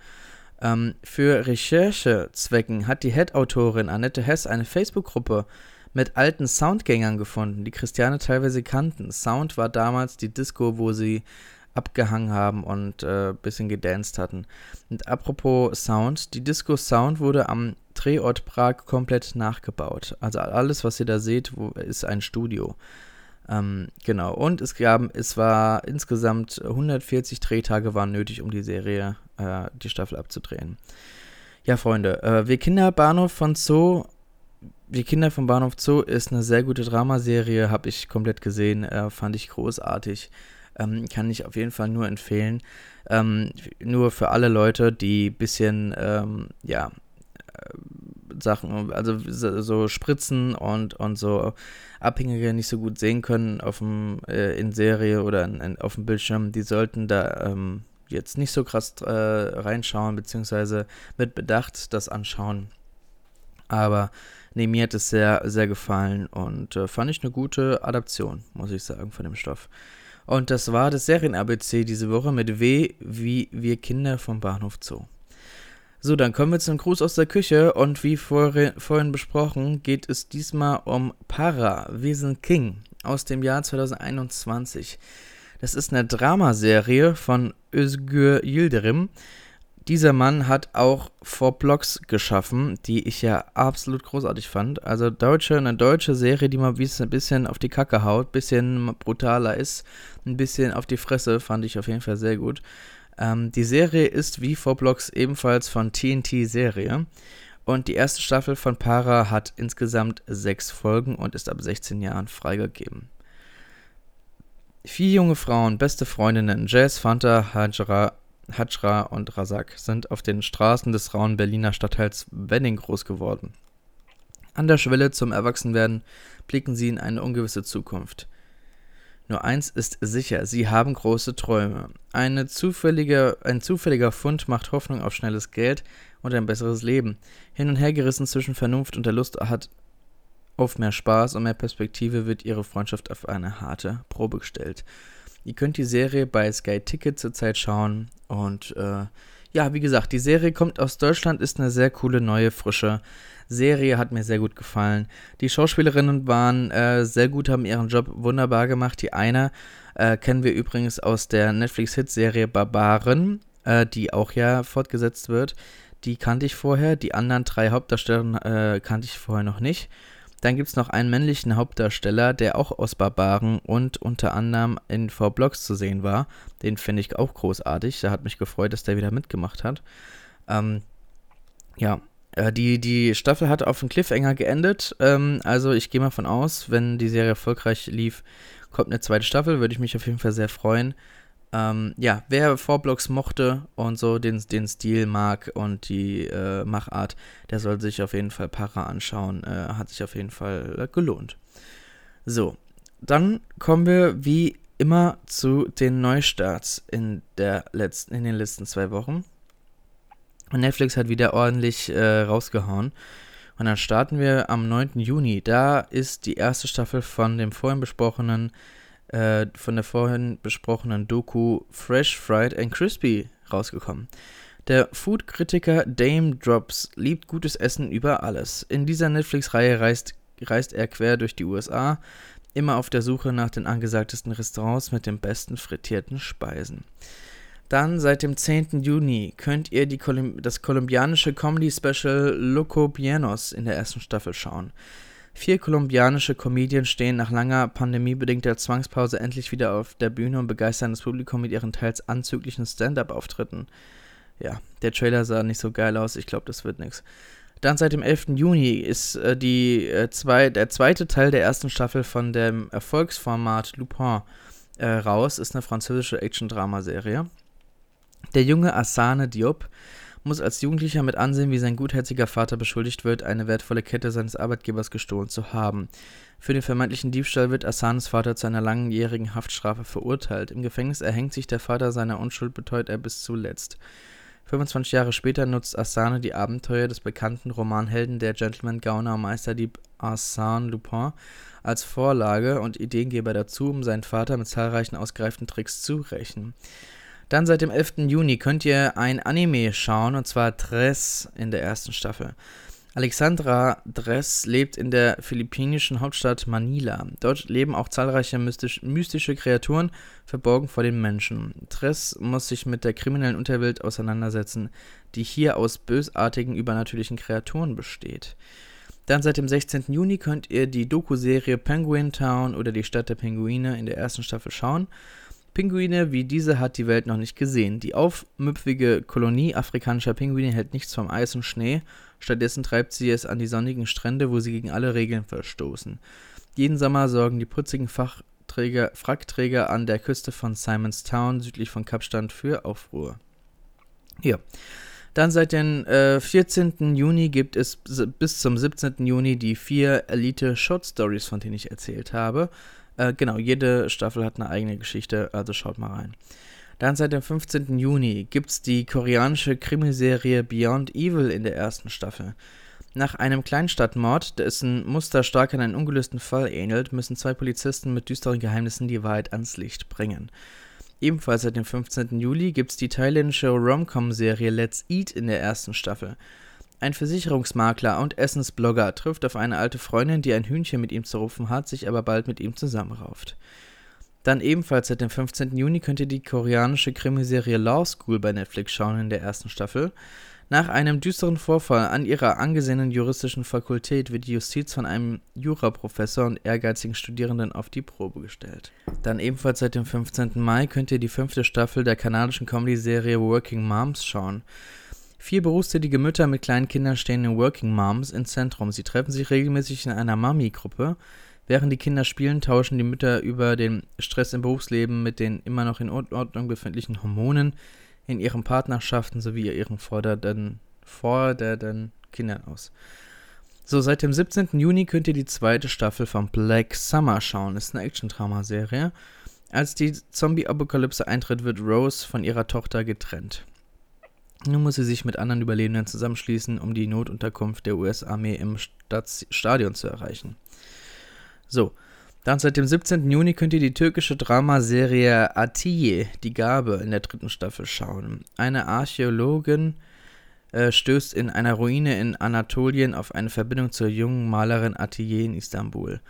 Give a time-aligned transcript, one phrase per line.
[0.60, 5.46] Ähm, für Recherchezwecken hat die Head-Autorin Annette Hess eine Facebook-Gruppe
[5.92, 9.12] mit alten Soundgängern gefunden, die Christiane teilweise kannten.
[9.12, 11.22] Sound war damals die Disco, wo sie
[11.74, 14.46] abgehangen haben und ein äh, bisschen gedanced hatten.
[14.90, 20.16] Und apropos Sound, die Disco Sound wurde am Drehort Prag komplett nachgebaut.
[20.20, 22.76] Also alles, was ihr da seht, wo, ist ein Studio.
[23.48, 29.16] Ähm, genau, und es gab, es war insgesamt 140 Drehtage waren nötig, um die Serie,
[29.38, 30.77] äh, die Staffel abzudrehen.
[31.64, 34.05] Ja, Freunde, äh, Wir Kinder Bahnhof von Zoo,
[34.88, 39.11] Wir Kinder vom Bahnhof Zoo ist eine sehr gute Dramaserie, habe ich komplett gesehen, äh,
[39.11, 40.31] fand ich großartig.
[40.77, 42.61] Ähm, kann ich auf jeden Fall nur empfehlen.
[43.09, 46.90] Ähm, nur für alle Leute, die ein bisschen, ähm, ja,
[48.42, 51.53] Sachen, also so Spritzen und, und so
[52.01, 55.94] Abhängige nicht so gut sehen können auf dem, äh, in Serie oder in, in, auf
[55.94, 60.86] dem Bildschirm, die sollten da ähm, jetzt nicht so krass äh, reinschauen, beziehungsweise
[61.16, 62.68] mit Bedacht das anschauen.
[63.68, 64.10] Aber
[64.54, 68.70] nee, mir hat es sehr, sehr gefallen und äh, fand ich eine gute Adaption, muss
[68.70, 69.68] ich sagen, von dem Stoff.
[70.26, 75.04] Und das war das Serien-ABC diese Woche mit W wie wir Kinder vom Bahnhof Zoo.
[76.00, 80.08] So, dann kommen wir zum Gruß aus der Küche und wie vor, vorhin besprochen, geht
[80.10, 84.98] es diesmal um Para, sind King aus dem Jahr 2021.
[85.64, 89.09] Das ist eine Dramaserie von Özgür Yildirim.
[89.88, 94.85] Dieser Mann hat auch Four Blocks geschaffen, die ich ja absolut großartig fand.
[94.85, 98.94] Also deutsche, eine deutsche Serie, die mal ein bisschen auf die Kacke haut, ein bisschen
[98.98, 99.87] brutaler ist,
[100.27, 102.61] ein bisschen auf die Fresse, fand ich auf jeden Fall sehr gut.
[103.16, 107.07] Ähm, die Serie ist wie Blocks ebenfalls von TNT Serie.
[107.64, 112.29] Und die erste Staffel von Para hat insgesamt sechs Folgen und ist ab 16 Jahren
[112.29, 113.09] freigegeben.
[114.87, 118.12] Vier junge Frauen, beste Freundinnen, Jazz, Fanta, Hajra,
[118.53, 123.55] Hajra und Razak, sind auf den Straßen des rauen Berliner Stadtteils Wenning groß geworden.
[124.53, 126.03] An der Schwelle zum Erwachsenwerden
[126.47, 128.29] blicken sie in eine ungewisse Zukunft.
[129.27, 131.88] Nur eins ist sicher, sie haben große Träume.
[132.12, 135.83] Eine zufällige, ein zufälliger Fund macht Hoffnung auf schnelles Geld
[136.20, 137.16] und ein besseres Leben.
[137.55, 139.70] Hin und her gerissen zwischen Vernunft und der Lust hat
[140.56, 144.84] auf mehr Spaß und mehr Perspektive wird ihre Freundschaft auf eine harte Probe gestellt.
[145.44, 149.06] Ihr könnt die Serie bei Sky Ticket zurzeit schauen und äh,
[149.52, 153.00] ja, wie gesagt, die Serie kommt aus Deutschland, ist eine sehr coole, neue, frische
[153.48, 155.06] Serie, hat mir sehr gut gefallen.
[155.40, 159.00] Die Schauspielerinnen waren äh, sehr gut, haben ihren Job wunderbar gemacht.
[159.00, 159.52] Die eine
[159.94, 165.54] äh, kennen wir übrigens aus der Netflix-Hit-Serie Barbaren, äh, die auch ja fortgesetzt wird.
[166.04, 169.88] Die kannte ich vorher, die anderen drei Hauptdarsteller äh, kannte ich vorher noch nicht.
[170.44, 175.09] Dann gibt es noch einen männlichen Hauptdarsteller, der auch aus Barbaren und unter anderem in
[175.09, 176.26] V-Blocks zu sehen war.
[176.62, 178.02] Den finde ich auch großartig.
[178.02, 179.83] Da hat mich gefreut, dass der wieder mitgemacht hat.
[180.46, 180.83] Ähm,
[181.78, 182.02] ja,
[182.33, 184.94] äh, die, die Staffel hat auf einen Cliffhanger geendet.
[185.00, 188.22] Ähm, also ich gehe mal von aus, wenn die Serie erfolgreich lief,
[188.70, 189.61] kommt eine zweite Staffel.
[189.61, 190.92] Würde ich mich auf jeden Fall sehr freuen.
[191.54, 197.14] Ähm, ja, wer Vorblocks mochte und so den, den Stil mag und die äh, Machart,
[197.48, 199.44] der soll sich auf jeden Fall Para anschauen.
[199.44, 201.38] Äh, hat sich auf jeden Fall äh, gelohnt.
[202.26, 202.56] So,
[203.00, 208.90] dann kommen wir wie immer zu den Neustarts in, der letzten, in den letzten zwei
[208.90, 209.24] Wochen.
[210.50, 212.90] Und Netflix hat wieder ordentlich äh, rausgehauen.
[213.60, 214.98] Und dann starten wir am 9.
[214.98, 215.40] Juni.
[215.40, 218.50] Da ist die erste Staffel von dem vorhin besprochenen
[219.14, 224.09] äh, von der vorhin besprochenen Doku Fresh, Fried and Crispy rausgekommen.
[224.66, 228.64] Der Food-Kritiker Dame Drops liebt gutes Essen über alles.
[228.68, 232.00] In dieser Netflix-Reihe reist, reist er quer durch die USA,
[232.55, 236.85] immer auf der Suche nach den angesagtesten Restaurants mit den besten frittierten Speisen.
[237.68, 238.83] Dann seit dem 10.
[238.83, 244.72] Juni könnt ihr Kolum das kolumbianische Comedy-Special Loco Bienos in der ersten Staffel schauen.
[245.37, 250.92] Vier kolumbianische Comedien stehen nach langer pandemiebedingter Zwangspause endlich wieder auf der Bühne und begeistern
[250.92, 253.66] das Publikum mit ihren teils anzüglichen Stand-up-Auftritten.
[254.38, 257.03] Ja, der Trailer sah nicht so geil aus, ich glaube, das wird nichts.
[257.61, 258.27] Dann seit dem 11.
[258.37, 263.77] Juni ist äh, die, äh, zwei, der zweite Teil der ersten Staffel von dem Erfolgsformat
[263.77, 264.20] Lupin
[264.79, 265.38] äh, raus.
[265.38, 267.27] Ist eine französische Action-Drama-Serie.
[268.35, 269.68] Der junge Asane Diop
[270.24, 274.34] muss als Jugendlicher mit ansehen, wie sein gutherziger Vater beschuldigt wird, eine wertvolle Kette seines
[274.37, 275.88] Arbeitgebers gestohlen zu haben.
[276.40, 280.50] Für den vermeintlichen Diebstahl wird Asanes Vater zu einer langjährigen Haftstrafe verurteilt.
[280.50, 283.78] Im Gefängnis erhängt sich der Vater seiner Unschuld, beteuert er bis zuletzt.
[284.46, 291.12] 25 Jahre später nutzt Asane die Abenteuer des bekannten Romanhelden der Gentleman-Gauner Meisterdieb Arsène Lupin
[291.62, 296.52] als Vorlage und Ideengeber dazu, um seinen Vater mit zahlreichen ausgereiften Tricks zu rächen.
[297.28, 297.94] Dann seit dem 11.
[298.08, 302.34] Juni könnt ihr ein Anime schauen, und zwar Dress in der ersten Staffel.
[302.96, 307.04] Alexandra Dress lebt in der philippinischen Hauptstadt Manila.
[307.18, 309.90] Dort leben auch zahlreiche mystisch, mystische Kreaturen,
[310.24, 311.54] verborgen vor den Menschen.
[311.70, 314.70] Dress muss sich mit der kriminellen Unterwelt auseinandersetzen,
[315.16, 318.37] die hier aus bösartigen übernatürlichen Kreaturen besteht.
[319.06, 319.87] Dann seit dem 16.
[319.88, 324.22] Juni könnt ihr die Doku-Serie Penguin Town oder die Stadt der Pinguine in der ersten
[324.22, 324.87] Staffel schauen.
[325.54, 327.78] Pinguine wie diese hat die Welt noch nicht gesehen.
[327.78, 331.82] Die aufmüpfige Kolonie afrikanischer Pinguine hält nichts vom Eis und Schnee,
[332.18, 336.00] stattdessen treibt sie es an die sonnigen Strände, wo sie gegen alle Regeln verstoßen.
[336.56, 342.32] Jeden Sommer sorgen die putzigen Fachträger, Frackträger an der Küste von Simonstown südlich von Kapstadt
[342.32, 343.18] für Aufruhr.
[344.20, 344.40] Hier.
[345.14, 346.96] Dann seit dem äh, 14.
[346.96, 347.78] Juni gibt es
[348.18, 349.06] bis zum 17.
[349.06, 352.50] Juni die vier Elite Short Stories, von denen ich erzählt habe.
[352.96, 356.14] Äh, genau, jede Staffel hat eine eigene Geschichte, also schaut mal rein.
[356.78, 357.78] Dann seit dem 15.
[357.78, 362.35] Juni gibt es die koreanische Krimiserie Beyond Evil in der ersten Staffel.
[362.94, 368.09] Nach einem Kleinstadtmord, dessen Muster stark an einen ungelösten Fall ähnelt, müssen zwei Polizisten mit
[368.09, 370.30] düsteren Geheimnissen die Wahrheit ans Licht bringen.
[371.00, 372.20] Ebenfalls seit dem 15.
[372.20, 376.16] Juli gibt es die thailändische Rom-Com-Serie Let's Eat in der ersten Staffel.
[376.85, 381.16] Ein Versicherungsmakler und Essensblogger trifft auf eine alte Freundin, die ein Hühnchen mit ihm zu
[381.16, 383.38] rufen hat, sich aber bald mit ihm zusammenrauft.
[384.23, 385.57] Dann ebenfalls seit dem 15.
[385.57, 389.92] Juni könnt ihr die koreanische Krimiserie Law School bei Netflix schauen in der ersten Staffel.
[390.51, 396.27] Nach einem düsteren Vorfall an ihrer angesehenen juristischen Fakultät wird die Justiz von einem Juraprofessor
[396.27, 398.73] und ehrgeizigen Studierenden auf die Probe gestellt.
[399.03, 400.33] Dann ebenfalls seit dem 15.
[400.35, 404.42] Mai könnt ihr die fünfte Staffel der kanadischen Comedy-Serie Working Moms schauen.
[405.24, 408.70] Vier berufstätige Mütter mit kleinen Kindern stehen in Working Moms im Zentrum.
[408.72, 410.98] Sie treffen sich regelmäßig in einer Mami-Gruppe.
[411.46, 415.64] Während die Kinder spielen, tauschen die Mütter über den Stress im Berufsleben mit den immer
[415.64, 417.54] noch in Ordnung befindlichen Hormonen
[418.06, 422.70] in ihren Partnerschaften sowie ihren fordernden, fordernden Kindern aus.
[423.64, 424.50] So, seit dem 17.
[424.52, 427.56] Juni könnt ihr die zweite Staffel von Black Summer schauen.
[427.56, 428.92] Ist eine Action-Drama-Serie.
[429.50, 433.46] Als die Zombie-Apokalypse eintritt, wird Rose von ihrer Tochter getrennt.
[434.46, 439.26] Nun muss sie sich mit anderen Überlebenden zusammenschließen, um die Notunterkunft der US-Armee im Stadt
[439.30, 440.37] Stadion zu erreichen.
[441.48, 441.72] So,
[442.24, 443.11] dann seit dem 17.
[443.11, 448.24] Juni könnt ihr die türkische Dramaserie Atiye, die Gabe, in der dritten Staffel schauen.
[448.37, 449.74] Eine Archäologin
[450.52, 455.35] äh, stößt in einer Ruine in Anatolien auf eine Verbindung zur jungen Malerin Atiye in
[455.35, 456.00] Istanbul.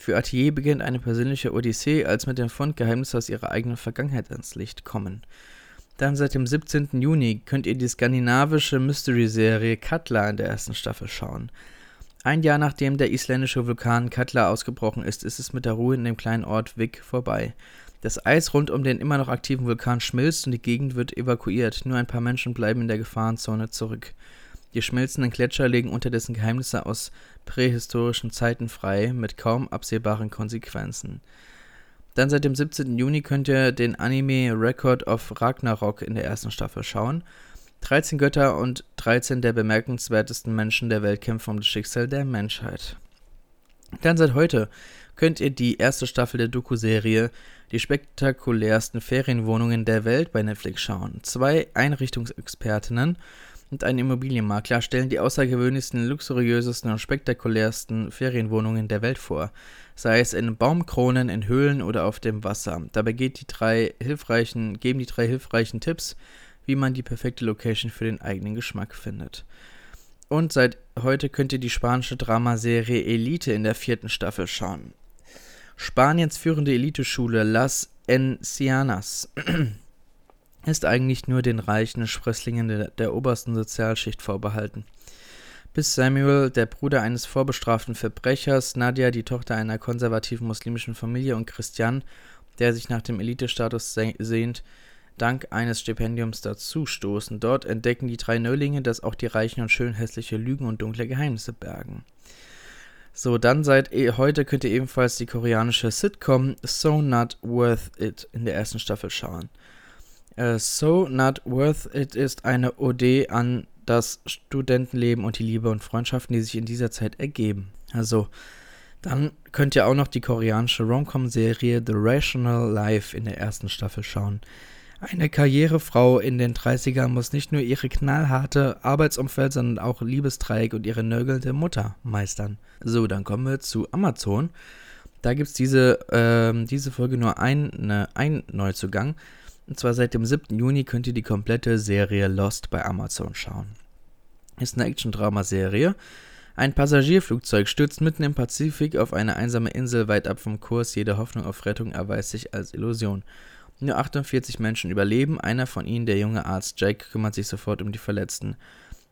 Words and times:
Für 0.00 0.16
Atiye 0.16 0.50
beginnt 0.50 0.82
eine 0.82 0.98
persönliche 0.98 1.52
Odyssee, 1.52 2.04
als 2.04 2.26
mit 2.26 2.38
dem 2.38 2.48
Fund 2.48 2.76
Geheimnisse 2.76 3.18
aus 3.18 3.28
ihrer 3.28 3.50
eigenen 3.50 3.76
Vergangenheit 3.76 4.30
ans 4.30 4.54
Licht 4.54 4.84
kommen. 4.84 5.22
Dann 6.00 6.16
seit 6.16 6.32
dem 6.32 6.46
17. 6.46 6.88
Juni 7.02 7.42
könnt 7.44 7.66
ihr 7.66 7.74
die 7.74 7.86
skandinavische 7.86 8.78
Mystery-Serie 8.78 9.76
Katla 9.76 10.30
in 10.30 10.38
der 10.38 10.48
ersten 10.48 10.72
Staffel 10.72 11.08
schauen. 11.08 11.52
Ein 12.24 12.42
Jahr 12.42 12.56
nachdem 12.56 12.96
der 12.96 13.10
isländische 13.10 13.66
Vulkan 13.66 14.08
Katla 14.08 14.48
ausgebrochen 14.48 15.04
ist, 15.04 15.24
ist 15.24 15.38
es 15.38 15.52
mit 15.52 15.66
der 15.66 15.74
Ruhe 15.74 15.96
in 15.96 16.04
dem 16.04 16.16
kleinen 16.16 16.46
Ort 16.46 16.78
Vik 16.78 17.04
vorbei. 17.04 17.52
Das 18.00 18.24
Eis 18.24 18.54
rund 18.54 18.70
um 18.70 18.82
den 18.82 18.98
immer 18.98 19.18
noch 19.18 19.28
aktiven 19.28 19.66
Vulkan 19.66 20.00
schmilzt 20.00 20.46
und 20.46 20.52
die 20.52 20.62
Gegend 20.62 20.94
wird 20.94 21.14
evakuiert. 21.18 21.84
Nur 21.84 21.98
ein 21.98 22.06
paar 22.06 22.22
Menschen 22.22 22.54
bleiben 22.54 22.80
in 22.80 22.88
der 22.88 22.96
Gefahrenzone 22.96 23.68
zurück. 23.68 24.14
Die 24.72 24.80
schmelzenden 24.80 25.30
Gletscher 25.30 25.68
legen 25.68 25.90
unterdessen 25.90 26.32
Geheimnisse 26.32 26.86
aus 26.86 27.12
prähistorischen 27.44 28.30
Zeiten 28.30 28.70
frei, 28.70 29.12
mit 29.12 29.36
kaum 29.36 29.68
absehbaren 29.68 30.30
Konsequenzen. 30.30 31.20
Dann 32.14 32.30
seit 32.30 32.44
dem 32.44 32.54
17. 32.54 32.98
Juni 32.98 33.22
könnt 33.22 33.48
ihr 33.48 33.72
den 33.72 33.94
Anime 33.96 34.52
Record 34.52 35.06
of 35.06 35.40
Ragnarok 35.40 36.02
in 36.02 36.14
der 36.14 36.24
ersten 36.24 36.50
Staffel 36.50 36.82
schauen. 36.82 37.22
13 37.82 38.18
Götter 38.18 38.58
und 38.58 38.84
13 38.96 39.40
der 39.40 39.52
bemerkenswertesten 39.52 40.54
Menschen 40.54 40.90
der 40.90 41.02
Welt 41.02 41.20
kämpfen 41.20 41.50
um 41.50 41.56
das 41.58 41.66
Schicksal 41.66 42.08
der 42.08 42.24
Menschheit. 42.24 42.96
Dann 44.02 44.16
seit 44.16 44.34
heute 44.34 44.68
könnt 45.16 45.40
ihr 45.40 45.50
die 45.50 45.76
erste 45.76 46.06
Staffel 46.06 46.38
der 46.38 46.48
Doku-Serie 46.48 47.30
Die 47.72 47.78
spektakulärsten 47.78 49.00
Ferienwohnungen 49.00 49.84
der 49.84 50.04
Welt 50.04 50.32
bei 50.32 50.42
Netflix 50.42 50.82
schauen. 50.82 51.20
Zwei 51.22 51.68
Einrichtungsexpertinnen 51.74 53.16
und 53.70 53.84
ein 53.84 53.98
Immobilienmakler 53.98 54.82
stellen 54.82 55.08
die 55.08 55.20
außergewöhnlichsten, 55.20 56.06
luxuriösesten 56.06 56.90
und 56.90 56.98
spektakulärsten 56.98 58.10
Ferienwohnungen 58.10 58.88
der 58.88 59.02
Welt 59.02 59.18
vor, 59.18 59.52
sei 59.94 60.20
es 60.20 60.32
in 60.32 60.56
Baumkronen, 60.56 61.28
in 61.28 61.46
Höhlen 61.46 61.80
oder 61.80 62.04
auf 62.04 62.18
dem 62.18 62.42
Wasser. 62.42 62.82
Dabei 62.92 63.12
die 63.12 63.32
drei 63.46 63.94
geben 64.00 64.98
die 64.98 65.06
drei 65.06 65.26
hilfreichen 65.26 65.80
Tipps, 65.80 66.16
wie 66.66 66.76
man 66.76 66.94
die 66.94 67.02
perfekte 67.02 67.44
Location 67.44 67.90
für 67.90 68.04
den 68.04 68.20
eigenen 68.20 68.54
Geschmack 68.54 68.94
findet. 68.94 69.44
Und 70.28 70.52
seit 70.52 70.78
heute 71.00 71.28
könnt 71.28 71.52
ihr 71.52 71.58
die 71.58 71.70
spanische 71.70 72.16
Dramaserie 72.16 73.04
Elite 73.04 73.52
in 73.52 73.64
der 73.64 73.74
vierten 73.74 74.08
Staffel 74.08 74.46
schauen. 74.46 74.94
Spaniens 75.76 76.36
führende 76.36 76.72
Eliteschule 76.72 77.42
Las 77.42 77.90
Encianas 78.06 79.28
ist 80.66 80.84
eigentlich 80.84 81.28
nur 81.28 81.42
den 81.42 81.58
reichen 81.58 82.06
Sprösslingen 82.06 82.68
der, 82.68 82.88
der 82.90 83.14
obersten 83.14 83.54
Sozialschicht 83.54 84.22
vorbehalten. 84.22 84.84
Bis 85.72 85.94
Samuel, 85.94 86.50
der 86.50 86.66
Bruder 86.66 87.00
eines 87.00 87.26
vorbestraften 87.26 87.94
Verbrechers, 87.94 88.76
Nadia, 88.76 89.10
die 89.10 89.22
Tochter 89.22 89.54
einer 89.54 89.78
konservativen 89.78 90.46
muslimischen 90.46 90.94
Familie 90.94 91.36
und 91.36 91.46
Christian, 91.46 92.02
der 92.58 92.74
sich 92.74 92.88
nach 92.88 93.02
dem 93.02 93.20
Elitestatus 93.20 93.94
sehnt, 93.94 94.64
dank 95.16 95.46
eines 95.50 95.80
Stipendiums 95.80 96.40
dazustoßen. 96.40 97.38
Dort 97.40 97.64
entdecken 97.64 98.08
die 98.08 98.16
drei 98.16 98.38
Neulinge, 98.38 98.82
dass 98.82 99.02
auch 99.02 99.14
die 99.14 99.26
Reichen 99.26 99.60
und 99.60 99.70
schön 99.70 99.94
hässliche 99.94 100.36
Lügen 100.36 100.66
und 100.66 100.82
dunkle 100.82 101.06
Geheimnisse 101.06 101.52
bergen. 101.52 102.04
So, 103.12 103.38
dann 103.38 103.64
seit 103.64 103.92
eh, 103.92 104.12
heute 104.12 104.44
könnt 104.44 104.64
ihr 104.64 104.70
ebenfalls 104.70 105.16
die 105.16 105.26
koreanische 105.26 105.90
Sitcom 105.90 106.56
So 106.62 107.02
Not 107.02 107.38
Worth 107.42 107.92
It 107.98 108.28
in 108.32 108.44
der 108.44 108.54
ersten 108.54 108.78
Staffel 108.78 109.10
schauen. 109.10 109.50
Uh, 110.40 110.58
so 110.58 111.06
Not 111.06 111.42
Worth 111.44 111.94
It 111.94 112.14
ist 112.14 112.46
eine 112.46 112.72
Ode 112.78 113.26
an 113.28 113.66
das 113.84 114.20
Studentenleben 114.24 115.24
und 115.24 115.38
die 115.38 115.42
Liebe 115.42 115.68
und 115.68 115.84
Freundschaften, 115.84 116.32
die 116.32 116.40
sich 116.40 116.56
in 116.56 116.64
dieser 116.64 116.90
Zeit 116.90 117.20
ergeben. 117.20 117.72
Also, 117.92 118.28
dann 119.02 119.32
könnt 119.52 119.76
ihr 119.76 119.86
auch 119.86 119.94
noch 119.94 120.06
die 120.06 120.22
koreanische 120.22 120.84
Romcom-Serie 120.84 121.82
The 121.86 121.92
Rational 121.94 122.70
Life 122.70 123.14
in 123.14 123.24
der 123.24 123.36
ersten 123.36 123.68
Staffel 123.68 124.02
schauen. 124.02 124.40
Eine 125.00 125.28
Karrierefrau 125.28 126.20
in 126.20 126.38
den 126.38 126.54
30ern 126.54 127.08
muss 127.08 127.32
nicht 127.32 127.52
nur 127.52 127.60
ihre 127.60 127.88
knallharte 127.88 128.82
Arbeitsumfeld, 128.82 129.52
sondern 129.52 129.84
auch 129.84 130.00
Liebesdreieck 130.00 130.72
und 130.72 130.86
ihre 130.86 131.02
nörgelnde 131.02 131.52
Mutter 131.52 131.96
meistern. 132.02 132.56
So, 132.82 133.06
dann 133.06 133.24
kommen 133.24 133.44
wir 133.44 133.60
zu 133.60 133.88
Amazon. 133.92 134.50
Da 135.20 135.34
gibt 135.34 135.48
es 135.48 135.54
diese, 135.54 136.00
äh, 136.10 136.64
diese 136.64 136.90
Folge 136.90 137.18
nur 137.18 137.38
ein, 137.38 137.70
ne, 137.76 138.08
ein 138.14 138.42
Neuzugang. 138.50 139.16
Und 139.70 139.78
zwar 139.78 139.94
seit 139.94 140.14
dem 140.14 140.26
7. 140.26 140.58
Juni 140.58 140.82
könnt 140.82 141.06
ihr 141.06 141.12
die 141.12 141.22
komplette 141.22 141.78
Serie 141.78 142.26
Lost 142.26 142.70
bei 142.70 142.84
Amazon 142.84 143.36
schauen. 143.36 143.68
Ist 144.58 144.76
eine 144.76 144.90
Action-Drama-Serie. 144.90 145.94
Ein 146.56 146.72
Passagierflugzeug 146.72 147.68
stürzt 147.68 148.00
mitten 148.00 148.24
im 148.24 148.34
Pazifik 148.34 148.96
auf 148.96 149.14
eine 149.14 149.36
einsame 149.36 149.70
Insel 149.70 150.08
weit 150.08 150.26
ab 150.26 150.40
vom 150.40 150.58
Kurs. 150.58 150.96
Jede 150.96 151.18
Hoffnung 151.18 151.46
auf 151.46 151.64
Rettung 151.66 151.92
erweist 151.92 152.30
sich 152.30 152.52
als 152.52 152.74
Illusion. 152.74 153.22
Nur 153.78 153.96
48 153.96 154.58
Menschen 154.58 154.90
überleben, 154.90 155.40
einer 155.40 155.68
von 155.68 155.86
ihnen, 155.86 156.04
der 156.04 156.18
junge 156.18 156.46
Arzt 156.46 156.80
Jake, 156.80 157.06
kümmert 157.12 157.36
sich 157.36 157.46
sofort 157.46 157.80
um 157.80 157.92
die 157.92 157.98
Verletzten. 157.98 158.56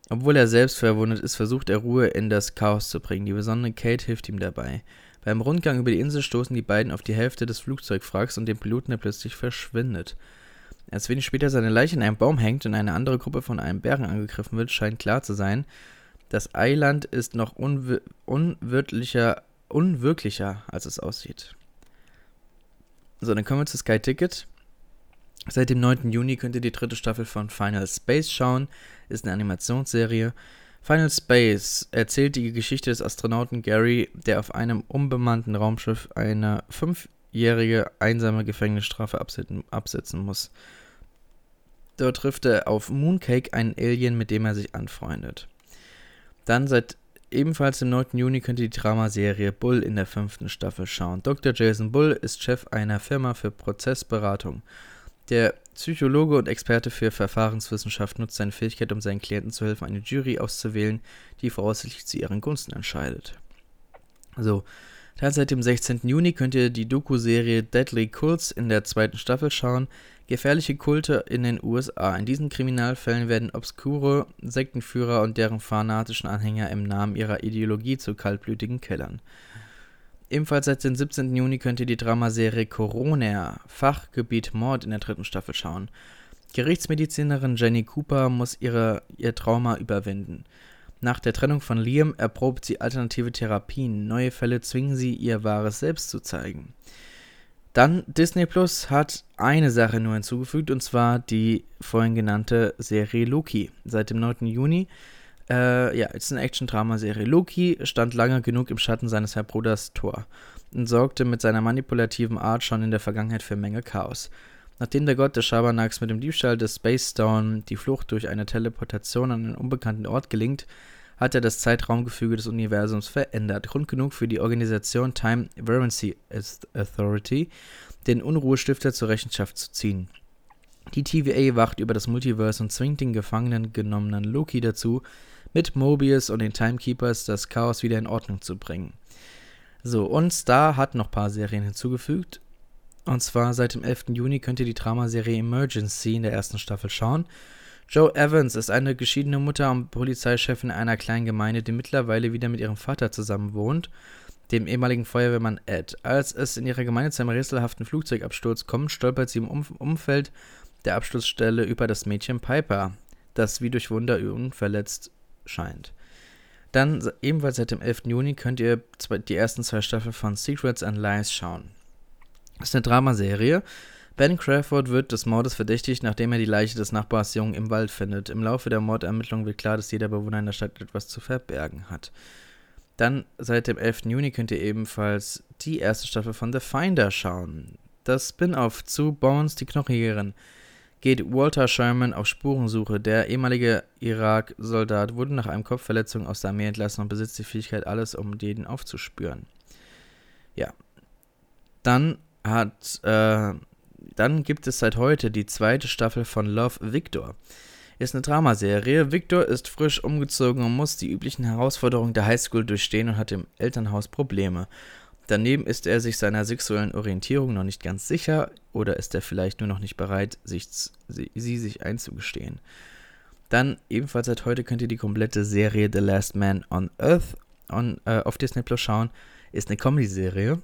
Obwohl 0.09 0.35
er 0.35 0.49
selbst 0.49 0.77
verwundet 0.77 1.21
ist, 1.21 1.37
versucht 1.37 1.69
er 1.69 1.77
Ruhe 1.77 2.07
in 2.07 2.29
das 2.29 2.55
Chaos 2.55 2.89
zu 2.89 2.99
bringen. 2.99 3.25
Die 3.25 3.31
besondere 3.31 3.71
Kate 3.71 4.05
hilft 4.05 4.27
ihm 4.27 4.39
dabei. 4.39 4.83
Beim 5.23 5.39
Rundgang 5.39 5.79
über 5.79 5.91
die 5.91 6.01
Insel 6.01 6.21
stoßen 6.21 6.53
die 6.53 6.61
beiden 6.61 6.91
auf 6.91 7.01
die 7.01 7.15
Hälfte 7.15 7.45
des 7.45 7.61
Flugzeugwracks 7.61 8.37
und 8.37 8.45
den 8.45 8.57
Piloten, 8.57 8.91
der 8.91 8.97
plötzlich 8.97 9.37
verschwindet. 9.37 10.17
Als 10.91 11.09
wenig 11.09 11.25
später 11.25 11.49
seine 11.49 11.69
Leiche 11.69 11.95
in 11.95 12.01
einem 12.01 12.17
Baum 12.17 12.37
hängt 12.37 12.65
und 12.65 12.73
eine 12.73 12.93
andere 12.93 13.17
Gruppe 13.17 13.41
von 13.41 13.59
einem 13.59 13.81
Bären 13.81 14.05
angegriffen 14.05 14.57
wird, 14.57 14.71
scheint 14.71 14.99
klar 14.99 15.21
zu 15.21 15.33
sein, 15.33 15.65
das 16.29 16.53
Eiland 16.53 17.05
ist 17.05 17.35
noch 17.35 17.53
unwir 17.53 18.01
unwirtlicher, 18.25 19.43
unwirklicher, 19.67 20.63
als 20.67 20.85
es 20.85 20.99
aussieht. 20.99 21.55
So, 23.21 23.33
dann 23.33 23.43
kommen 23.43 23.61
wir 23.61 23.65
zu 23.65 23.77
Sky 23.77 23.99
Ticket. 23.99 24.47
Seit 25.47 25.69
dem 25.69 25.79
9. 25.79 26.11
Juni 26.11 26.37
könnt 26.37 26.55
ihr 26.55 26.61
die 26.61 26.71
dritte 26.71 26.95
Staffel 26.95 27.25
von 27.25 27.49
Final 27.49 27.87
Space 27.87 28.31
schauen. 28.31 28.67
Ist 29.09 29.25
eine 29.25 29.33
Animationsserie. 29.33 30.33
Final 30.81 31.09
Space 31.09 31.87
erzählt 31.91 32.35
die 32.35 32.51
Geschichte 32.51 32.89
des 32.89 33.01
Astronauten 33.01 33.61
Gary, 33.61 34.09
der 34.13 34.39
auf 34.39 34.55
einem 34.55 34.83
unbemannten 34.87 35.55
Raumschiff 35.55 36.09
eine 36.15 36.63
fünfjährige 37.31 37.91
einsame 37.99 38.43
Gefängnisstrafe 38.43 39.19
absetzen 39.19 40.19
muss. 40.19 40.51
Dort 41.97 42.17
trifft 42.17 42.45
er 42.45 42.67
auf 42.67 42.89
Mooncake, 42.89 43.53
einen 43.53 43.75
Alien, 43.77 44.17
mit 44.17 44.31
dem 44.31 44.45
er 44.45 44.55
sich 44.55 44.73
anfreundet. 44.73 45.47
Dann 46.45 46.67
seit 46.67 46.97
ebenfalls 47.29 47.81
im 47.81 47.89
9. 47.89 48.07
Juni 48.13 48.41
könnt 48.41 48.59
ihr 48.59 48.69
die 48.69 48.79
Dramaserie 48.79 49.51
Bull 49.51 49.83
in 49.83 49.95
der 49.95 50.05
fünften 50.05 50.49
Staffel 50.49 50.87
schauen. 50.87 51.21
Dr. 51.21 51.53
Jason 51.53 51.91
Bull 51.91 52.17
ist 52.19 52.41
Chef 52.41 52.67
einer 52.67 52.99
Firma 52.99 53.33
für 53.33 53.51
Prozessberatung. 53.51 54.63
Der 55.29 55.53
Psychologe 55.75 56.37
und 56.37 56.47
Experte 56.47 56.89
für 56.89 57.11
Verfahrenswissenschaft 57.11 58.17
nutzt 58.17 58.37
seine 58.37 58.51
Fähigkeit, 58.51 58.91
um 58.91 59.01
seinen 59.01 59.21
Klienten 59.21 59.51
zu 59.51 59.65
helfen, 59.65 59.85
eine 59.85 59.99
Jury 59.99 60.39
auszuwählen, 60.39 61.01
die 61.41 61.51
voraussichtlich 61.51 62.07
zu 62.07 62.17
ihren 62.17 62.41
Gunsten 62.41 62.73
entscheidet. 62.73 63.33
So, 64.37 64.63
dann 65.19 65.33
seit 65.33 65.51
dem 65.51 65.61
16. 65.61 66.01
Juni 66.03 66.31
könnt 66.31 66.55
ihr 66.55 66.69
die 66.69 66.87
Doku-Serie 66.87 67.63
Deadly 67.63 68.07
Cults 68.07 68.51
in 68.51 68.69
der 68.69 68.85
zweiten 68.85 69.17
Staffel 69.17 69.51
schauen. 69.51 69.87
Gefährliche 70.27 70.75
Kulte 70.75 71.25
in 71.27 71.43
den 71.43 71.59
USA. 71.61 72.15
In 72.15 72.25
diesen 72.25 72.49
Kriminalfällen 72.49 73.27
werden 73.27 73.49
obskure 73.51 74.27
Sektenführer 74.41 75.21
und 75.21 75.37
deren 75.37 75.59
fanatischen 75.59 76.29
Anhänger 76.29 76.69
im 76.69 76.83
Namen 76.83 77.15
ihrer 77.15 77.43
Ideologie 77.43 77.97
zu 77.97 78.15
kaltblütigen 78.15 78.79
Killern. 78.79 79.21
Ebenfalls 80.29 80.67
seit 80.67 80.83
dem 80.83 80.95
17. 80.95 81.35
Juni 81.35 81.57
könnt 81.57 81.79
ihr 81.79 81.85
die 81.85 81.97
Dramaserie 81.97 82.67
Corona, 82.67 83.59
Fachgebiet 83.67 84.53
Mord 84.53 84.83
in 84.83 84.91
der 84.91 84.99
dritten 84.99 85.25
Staffel 85.25 85.55
schauen. 85.55 85.89
Gerichtsmedizinerin 86.53 87.55
Jenny 87.57 87.83
Cooper 87.83 88.29
muss 88.29 88.57
ihre, 88.59 89.03
ihr 89.17 89.35
Trauma 89.35 89.77
überwinden. 89.77 90.45
Nach 91.01 91.19
der 91.19 91.33
Trennung 91.33 91.61
von 91.61 91.77
Liam 91.77 92.13
erprobt 92.17 92.65
sie 92.65 92.81
alternative 92.81 93.31
Therapien. 93.31 94.07
Neue 94.07 94.31
Fälle 94.31 94.61
zwingen 94.61 94.95
sie, 94.95 95.13
ihr 95.13 95.43
wahres 95.43 95.79
Selbst 95.79 96.09
zu 96.09 96.19
zeigen. 96.19 96.73
Dann 97.73 98.03
Disney 98.07 98.45
Plus 98.45 98.89
hat 98.89 99.23
eine 99.37 99.71
Sache 99.71 99.99
nur 99.99 100.15
hinzugefügt, 100.15 100.71
und 100.71 100.81
zwar 100.81 101.19
die 101.19 101.65
vorhin 101.79 102.15
genannte 102.15 102.73
Serie 102.77 103.25
Loki. 103.25 103.71
Seit 103.85 104.09
dem 104.09 104.19
9. 104.19 104.47
Juni 104.47 104.87
äh, 105.49 105.97
ja, 105.97 106.07
ist 106.07 106.31
eine 106.31 106.41
Action-Drama-Serie. 106.41 107.25
Loki 107.25 107.77
stand 107.83 108.13
lange 108.13 108.41
genug 108.41 108.69
im 108.69 108.77
Schatten 108.77 109.07
seines 109.07 109.35
Halbbruders 109.35 109.93
Thor 109.93 110.25
und 110.73 110.87
sorgte 110.87 111.25
mit 111.25 111.41
seiner 111.41 111.61
manipulativen 111.61 112.37
Art 112.37 112.63
schon 112.63 112.83
in 112.83 112.91
der 112.91 112.99
Vergangenheit 112.99 113.43
für 113.43 113.55
Menge 113.55 113.81
Chaos. 113.81 114.29
Nachdem 114.79 115.05
der 115.05 115.15
Gott 115.15 115.35
des 115.35 115.45
Schabernacks 115.45 115.99
mit 115.99 116.09
dem 116.09 116.21
Diebstahl 116.21 116.57
des 116.57 116.75
Space 116.75 117.11
Stone 117.11 117.63
die 117.67 117.75
Flucht 117.75 118.11
durch 118.11 118.29
eine 118.29 118.45
Teleportation 118.45 119.31
an 119.31 119.45
einen 119.45 119.55
unbekannten 119.55 120.07
Ort 120.07 120.29
gelingt, 120.29 120.65
hat 121.17 121.35
er 121.35 121.41
das 121.41 121.59
Zeitraumgefüge 121.59 122.37
des 122.37 122.47
Universums 122.47 123.09
verändert. 123.09 123.67
Grund 123.67 123.89
genug 123.89 124.13
für 124.13 124.27
die 124.27 124.39
Organisation 124.39 125.13
Time 125.13 125.49
Variancy 125.57 126.15
Authority, 126.73 127.49
den 128.07 128.21
Unruhestifter 128.21 128.93
zur 128.93 129.09
Rechenschaft 129.09 129.57
zu 129.57 129.71
ziehen. 129.71 130.09
Die 130.95 131.03
TVA 131.03 131.55
wacht 131.57 131.81
über 131.81 131.93
das 131.93 132.07
Multiverse 132.07 132.63
und 132.63 132.71
zwingt 132.71 133.01
den 133.01 133.11
gefangenen 133.11 133.73
genommenen 133.73 134.23
Loki 134.23 134.61
dazu, 134.61 135.03
mit 135.53 135.75
Mobius 135.75 136.29
und 136.29 136.39
den 136.39 136.53
Timekeepers 136.53 137.25
das 137.25 137.49
Chaos 137.49 137.83
wieder 137.83 137.97
in 137.97 138.07
Ordnung 138.07 138.41
zu 138.41 138.57
bringen. 138.57 138.93
So, 139.83 140.05
und 140.05 140.31
Star 140.31 140.77
hat 140.77 140.95
noch 140.95 141.07
ein 141.07 141.11
paar 141.11 141.29
Serien 141.29 141.63
hinzugefügt. 141.63 142.39
Und 143.05 143.21
zwar 143.21 143.53
seit 143.53 143.73
dem 143.73 143.83
11. 143.83 144.05
Juni 144.09 144.39
könnt 144.39 144.59
ihr 144.59 144.65
die 144.65 144.73
Dramaserie 144.73 145.39
Emergency 145.39 146.15
in 146.15 146.23
der 146.23 146.33
ersten 146.33 146.59
Staffel 146.59 146.89
schauen. 146.89 147.25
Joe 147.87 148.13
Evans 148.13 148.55
ist 148.55 148.69
eine 148.69 148.95
geschiedene 148.95 149.39
Mutter 149.39 149.71
und 149.71 149.89
Polizeichefin 149.89 150.69
einer 150.69 150.95
kleinen 150.95 151.25
Gemeinde, 151.25 151.63
die 151.63 151.71
mittlerweile 151.71 152.33
wieder 152.33 152.47
mit 152.47 152.59
ihrem 152.59 152.77
Vater 152.77 153.11
zusammen 153.11 153.53
wohnt, 153.53 153.89
dem 154.51 154.67
ehemaligen 154.67 155.05
Feuerwehrmann 155.05 155.59
Ed. 155.65 155.95
Als 156.03 156.31
es 156.31 156.57
in 156.57 156.67
ihrer 156.67 156.83
Gemeinde 156.83 157.09
zu 157.09 157.23
einem 157.23 157.31
rätselhaften 157.31 157.87
Flugzeugabsturz 157.87 158.67
kommt, 158.67 158.91
stolpert 158.91 159.31
sie 159.31 159.39
im 159.39 159.47
um 159.47 159.65
Umfeld 159.79 160.31
der 160.85 160.95
Absturzstelle 160.95 161.63
über 161.63 161.87
das 161.87 162.05
Mädchen 162.05 162.39
Piper, 162.39 162.93
das 163.33 163.61
wie 163.61 163.71
durch 163.71 163.89
Wunder 163.89 164.17
unverletzt 164.17 165.11
scheint. 165.45 165.93
Dann 166.71 167.09
ebenfalls 167.21 167.55
seit 167.55 167.71
dem 167.71 167.81
11. 167.81 168.03
Juni 168.05 168.35
könnt 168.35 168.59
ihr 168.59 168.83
die 169.27 169.35
ersten 169.35 169.63
zwei 169.63 169.81
Staffeln 169.81 170.13
von 170.13 170.35
Secrets 170.35 170.83
and 170.83 170.97
Lies 170.97 171.31
schauen. 171.31 171.71
Ist 172.61 172.75
eine 172.75 172.81
Dramaserie. 172.81 173.63
Ben 174.17 174.37
Crawford 174.37 174.89
wird 174.89 175.13
des 175.13 175.25
Mordes 175.25 175.55
verdächtigt, 175.55 176.03
nachdem 176.03 176.33
er 176.33 176.39
die 176.39 176.45
Leiche 176.45 176.77
des 176.77 176.91
Nachbars 176.91 177.33
Jung 177.35 177.53
im 177.53 177.69
Wald 177.69 177.89
findet. 177.89 178.29
Im 178.29 178.43
Laufe 178.43 178.69
der 178.69 178.81
Mordermittlungen 178.81 179.45
wird 179.45 179.57
klar, 179.57 179.77
dass 179.77 179.91
jeder 179.91 180.09
Bewohner 180.09 180.39
in 180.39 180.45
der 180.45 180.51
Stadt 180.51 180.81
etwas 180.81 181.07
zu 181.07 181.21
verbergen 181.21 181.89
hat. 181.89 182.11
Dann 182.97 183.23
seit 183.37 183.67
dem 183.67 183.77
11. 183.77 184.07
Juni 184.07 184.31
könnt 184.31 184.51
ihr 184.51 184.59
ebenfalls 184.59 185.41
die 185.61 185.79
erste 185.79 186.07
Staffel 186.07 186.33
von 186.33 186.51
The 186.51 186.59
Finder 186.59 187.11
schauen. 187.11 187.77
Das 188.03 188.29
Spin-off 188.29 188.83
zu 188.83 189.13
Bones, 189.13 189.55
die 189.55 189.65
Knochenjägerin 189.65 190.33
geht 191.01 191.31
Walter 191.31 191.69
Sherman 191.69 192.13
auf 192.13 192.27
Spurensuche. 192.27 192.99
Der 192.99 193.29
ehemalige 193.29 193.83
Irak-Soldat 193.99 195.15
wurde 195.15 195.33
nach 195.33 195.47
einem 195.47 195.63
Kopfverletzung 195.63 196.27
aus 196.27 196.41
der 196.41 196.49
Armee 196.49 196.67
entlassen 196.67 197.01
und 197.01 197.07
besitzt 197.07 197.39
die 197.39 197.43
Fähigkeit, 197.45 197.87
alles 197.87 198.15
um 198.15 198.37
jeden 198.37 198.67
aufzuspüren. 198.67 199.45
Ja. 200.55 200.73
Dann 201.83 202.17
hat, 202.43 202.99
äh, 203.03 203.53
dann 204.15 204.43
gibt 204.43 204.67
es 204.67 204.79
seit 204.79 204.97
heute 204.97 205.31
die 205.31 205.45
zweite 205.45 205.87
Staffel 205.87 206.25
von 206.25 206.45
Love 206.45 206.77
Victor. 206.81 207.35
Ist 207.99 208.15
eine 208.15 208.21
Dramaserie. 208.21 209.11
Victor 209.11 209.45
ist 209.45 209.67
frisch 209.67 210.03
umgezogen 210.03 210.63
und 210.63 210.75
muss 210.75 210.95
die 210.97 211.11
üblichen 211.11 211.43
Herausforderungen 211.43 212.13
der 212.13 212.25
Highschool 212.25 212.63
durchstehen 212.63 213.09
und 213.09 213.17
hat 213.17 213.31
im 213.31 213.45
Elternhaus 213.57 214.07
Probleme. 214.07 214.67
Daneben 215.27 215.67
ist 215.67 215.85
er 215.85 215.99
sich 215.99 216.17
seiner 216.17 216.45
sexuellen 216.45 216.93
Orientierung 216.93 217.53
noch 217.53 217.63
nicht 217.63 217.83
ganz 217.83 218.07
sicher 218.07 218.51
oder 218.73 218.97
ist 218.97 219.13
er 219.13 219.21
vielleicht 219.21 219.59
nur 219.59 219.67
noch 219.67 219.79
nicht 219.79 219.95
bereit, 219.95 220.39
sich, 220.43 220.67
sie, 221.07 221.31
sie 221.35 221.57
sich 221.57 221.85
einzugestehen. 221.85 222.59
Dann 223.49 223.77
ebenfalls 223.89 224.27
seit 224.27 224.45
heute 224.45 224.63
könnt 224.63 224.81
ihr 224.81 224.87
die 224.87 224.97
komplette 224.97 225.43
Serie 225.43 225.89
The 225.91 225.99
Last 225.99 226.35
Man 226.35 226.65
on 226.69 226.89
Earth 226.97 227.35
on, 227.71 227.99
äh, 228.05 228.19
auf 228.21 228.37
Disney 228.37 228.63
Plus 228.63 228.79
schauen. 228.79 229.09
Ist 229.51 229.69
eine 229.69 229.77
Comedy-Serie. 229.77 230.61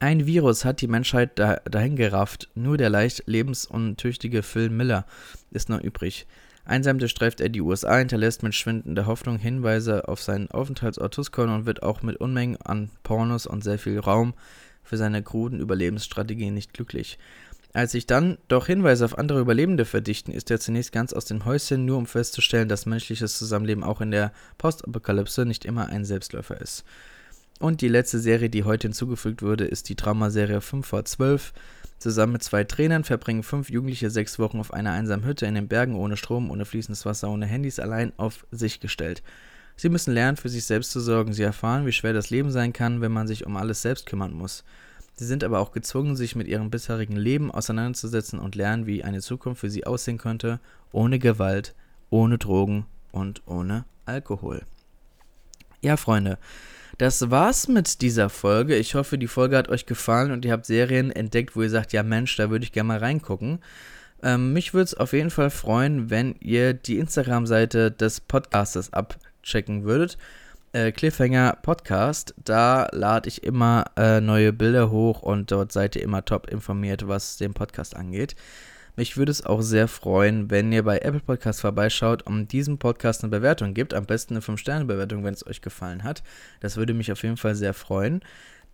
Ein 0.00 0.26
Virus 0.26 0.64
hat 0.64 0.80
die 0.80 0.86
Menschheit 0.86 1.40
da, 1.40 1.56
dahin 1.64 1.96
gerafft. 1.96 2.48
Nur 2.54 2.76
der 2.76 2.88
leicht 2.88 3.24
lebensuntüchtige 3.26 4.44
Phil 4.44 4.70
Miller 4.70 5.04
ist 5.50 5.68
noch 5.68 5.80
übrig. 5.80 6.28
Einsam 6.64 7.00
durchstreift 7.00 7.40
er 7.40 7.48
die 7.48 7.60
USA, 7.60 7.96
hinterlässt 7.96 8.44
mit 8.44 8.54
schwindender 8.54 9.06
Hoffnung 9.06 9.38
Hinweise 9.38 10.06
auf 10.06 10.22
seinen 10.22 10.52
Aufenthaltsort 10.52 11.14
Tuskon 11.14 11.48
und 11.48 11.66
wird 11.66 11.82
auch 11.82 12.02
mit 12.02 12.18
Unmengen 12.18 12.60
an 12.62 12.90
Pornos 13.02 13.46
und 13.46 13.64
sehr 13.64 13.78
viel 13.80 13.98
Raum 13.98 14.34
für 14.84 14.96
seine 14.96 15.20
kruden 15.22 15.58
Überlebensstrategien 15.58 16.54
nicht 16.54 16.74
glücklich. 16.74 17.18
Als 17.72 17.90
sich 17.90 18.06
dann 18.06 18.38
doch 18.46 18.66
Hinweise 18.66 19.04
auf 19.04 19.18
andere 19.18 19.40
Überlebende 19.40 19.84
verdichten, 19.84 20.30
ist 20.30 20.48
er 20.50 20.60
zunächst 20.60 20.92
ganz 20.92 21.12
aus 21.12 21.24
dem 21.24 21.44
Häuschen, 21.44 21.84
nur 21.84 21.98
um 21.98 22.06
festzustellen, 22.06 22.68
dass 22.68 22.86
menschliches 22.86 23.36
Zusammenleben 23.36 23.82
auch 23.82 24.00
in 24.00 24.12
der 24.12 24.32
Postapokalypse 24.58 25.44
nicht 25.44 25.64
immer 25.64 25.88
ein 25.88 26.04
Selbstläufer 26.04 26.60
ist. 26.60 26.84
Und 27.58 27.80
die 27.80 27.88
letzte 27.88 28.20
Serie, 28.20 28.50
die 28.50 28.64
heute 28.64 28.88
hinzugefügt 28.88 29.42
wurde, 29.42 29.64
ist 29.64 29.88
die 29.88 29.96
Dramaserie 29.96 30.60
5 30.60 30.86
vor 30.86 31.04
12. 31.04 31.52
Zusammen 31.98 32.34
mit 32.34 32.44
zwei 32.44 32.62
Trainern 32.62 33.02
verbringen 33.02 33.42
fünf 33.42 33.70
Jugendliche 33.70 34.08
sechs 34.08 34.38
Wochen 34.38 34.60
auf 34.60 34.72
einer 34.72 34.92
einsamen 34.92 35.26
Hütte 35.26 35.46
in 35.46 35.56
den 35.56 35.66
Bergen 35.66 35.96
ohne 35.96 36.16
Strom, 36.16 36.50
ohne 36.50 36.64
fließendes 36.64 37.04
Wasser, 37.04 37.28
ohne 37.28 37.46
Handys, 37.46 37.80
allein 37.80 38.12
auf 38.16 38.46
sich 38.52 38.78
gestellt. 38.78 39.24
Sie 39.74 39.88
müssen 39.88 40.14
lernen, 40.14 40.36
für 40.36 40.48
sich 40.48 40.64
selbst 40.64 40.92
zu 40.92 41.00
sorgen. 41.00 41.32
Sie 41.32 41.42
erfahren, 41.42 41.86
wie 41.86 41.92
schwer 41.92 42.12
das 42.12 42.30
Leben 42.30 42.52
sein 42.52 42.72
kann, 42.72 43.00
wenn 43.00 43.12
man 43.12 43.26
sich 43.26 43.46
um 43.46 43.56
alles 43.56 43.82
selbst 43.82 44.06
kümmern 44.06 44.32
muss. 44.32 44.64
Sie 45.14 45.26
sind 45.26 45.42
aber 45.42 45.58
auch 45.58 45.72
gezwungen, 45.72 46.14
sich 46.14 46.36
mit 46.36 46.46
ihrem 46.46 46.70
bisherigen 46.70 47.16
Leben 47.16 47.50
auseinanderzusetzen 47.50 48.38
und 48.38 48.54
lernen, 48.54 48.86
wie 48.86 49.02
eine 49.02 49.20
Zukunft 49.20 49.60
für 49.60 49.70
sie 49.70 49.84
aussehen 49.84 50.18
könnte, 50.18 50.60
ohne 50.92 51.18
Gewalt, 51.18 51.74
ohne 52.10 52.38
Drogen 52.38 52.86
und 53.10 53.42
ohne 53.46 53.84
Alkohol. 54.04 54.62
Ja, 55.80 55.96
Freunde, 55.96 56.38
das 56.98 57.30
war's 57.30 57.68
mit 57.68 58.02
dieser 58.02 58.28
Folge. 58.28 58.74
Ich 58.74 58.96
hoffe, 58.96 59.18
die 59.18 59.28
Folge 59.28 59.56
hat 59.56 59.68
euch 59.68 59.86
gefallen 59.86 60.32
und 60.32 60.44
ihr 60.44 60.52
habt 60.52 60.66
Serien 60.66 61.12
entdeckt, 61.12 61.54
wo 61.54 61.62
ihr 61.62 61.70
sagt, 61.70 61.92
ja 61.92 62.02
Mensch, 62.02 62.36
da 62.36 62.50
würde 62.50 62.64
ich 62.64 62.72
gerne 62.72 62.88
mal 62.88 62.98
reingucken. 62.98 63.60
Ähm, 64.20 64.52
mich 64.52 64.74
würde 64.74 64.84
es 64.84 64.94
auf 64.94 65.12
jeden 65.12 65.30
Fall 65.30 65.50
freuen, 65.50 66.10
wenn 66.10 66.34
ihr 66.40 66.74
die 66.74 66.98
Instagram-Seite 66.98 67.92
des 67.92 68.20
Podcasters 68.20 68.92
abchecken 68.92 69.84
würdet. 69.84 70.18
Äh, 70.72 70.90
Cliffhanger 70.90 71.56
Podcast, 71.62 72.34
da 72.44 72.88
lade 72.90 73.28
ich 73.28 73.44
immer 73.44 73.84
äh, 73.96 74.20
neue 74.20 74.52
Bilder 74.52 74.90
hoch 74.90 75.22
und 75.22 75.52
dort 75.52 75.70
seid 75.70 75.94
ihr 75.94 76.02
immer 76.02 76.24
top 76.24 76.48
informiert, 76.48 77.06
was 77.06 77.36
den 77.36 77.54
Podcast 77.54 77.94
angeht. 77.94 78.34
Mich 78.98 79.16
würde 79.16 79.30
es 79.30 79.46
auch 79.46 79.60
sehr 79.60 79.86
freuen, 79.86 80.50
wenn 80.50 80.72
ihr 80.72 80.82
bei 80.82 80.98
Apple 80.98 81.20
Podcast 81.20 81.60
vorbeischaut 81.60 82.22
und 82.22 82.50
diesem 82.50 82.78
Podcast 82.78 83.22
eine 83.22 83.30
Bewertung 83.30 83.72
gibt. 83.72 83.94
Am 83.94 84.06
besten 84.06 84.34
eine 84.34 84.40
5-Sterne-Bewertung, 84.40 85.22
wenn 85.22 85.34
es 85.34 85.46
euch 85.46 85.62
gefallen 85.62 86.02
hat. 86.02 86.24
Das 86.58 86.76
würde 86.76 86.94
mich 86.94 87.12
auf 87.12 87.22
jeden 87.22 87.36
Fall 87.36 87.54
sehr 87.54 87.74
freuen. 87.74 88.22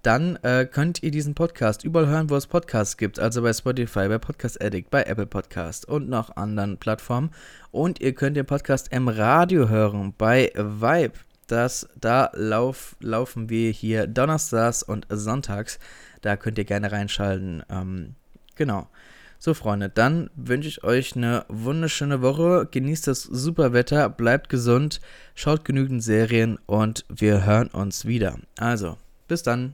Dann 0.01 0.37
äh, 0.37 0.65
könnt 0.65 1.03
ihr 1.03 1.11
diesen 1.11 1.35
Podcast 1.35 1.85
überall 1.85 2.07
hören, 2.07 2.31
wo 2.31 2.37
es 2.37 2.47
Podcasts 2.47 2.97
gibt. 2.97 3.19
Also 3.19 3.43
bei 3.43 3.53
Spotify, 3.53 4.09
bei 4.09 4.17
Podcast 4.17 4.65
Addict, 4.65 4.89
bei 4.89 5.03
Apple 5.03 5.27
Podcast 5.27 5.87
und 5.87 6.09
noch 6.09 6.35
anderen 6.37 6.79
Plattformen. 6.79 7.31
Und 7.71 8.01
ihr 8.01 8.15
könnt 8.15 8.39
den 8.39 8.47
Podcast 8.47 8.91
im 8.93 9.09
Radio 9.09 9.69
hören 9.69 10.15
bei 10.17 10.51
Vibe. 10.55 11.19
Das, 11.49 11.87
da 12.01 12.31
lauf, 12.33 12.97
laufen 13.01 13.51
wir 13.51 13.71
hier 13.73 14.07
donnerstags 14.07 14.83
und 14.83 15.07
sonntags. 15.11 15.79
Da 16.23 16.39
könnt 16.39 16.57
ihr 16.57 16.65
gerne 16.65 16.93
reinschalten. 16.93 17.63
Ähm, 17.69 18.15
genau. 18.55 18.89
So, 19.45 19.53
Freunde, 19.53 19.91
dann 19.91 20.31
wünsche 20.37 20.71
ich 20.71 20.85
euch 20.85 21.17
eine 21.17 21.45
wunderschöne 21.49 22.23
Woche. 22.23 22.67
Genießt 22.71 23.07
das 23.09 23.25
super 23.25 23.75
Wetter, 23.75 24.09
bleibt 24.09 24.49
gesund, 24.49 25.03
schaut 25.35 25.67
genügend 25.67 26.03
Serien 26.03 26.59
und 26.65 27.05
wir 27.15 27.45
hören 27.45 27.69
uns 27.69 28.07
wieder. 28.07 28.39
Also, 28.57 28.97
bis 29.29 29.43
dann. 29.43 29.73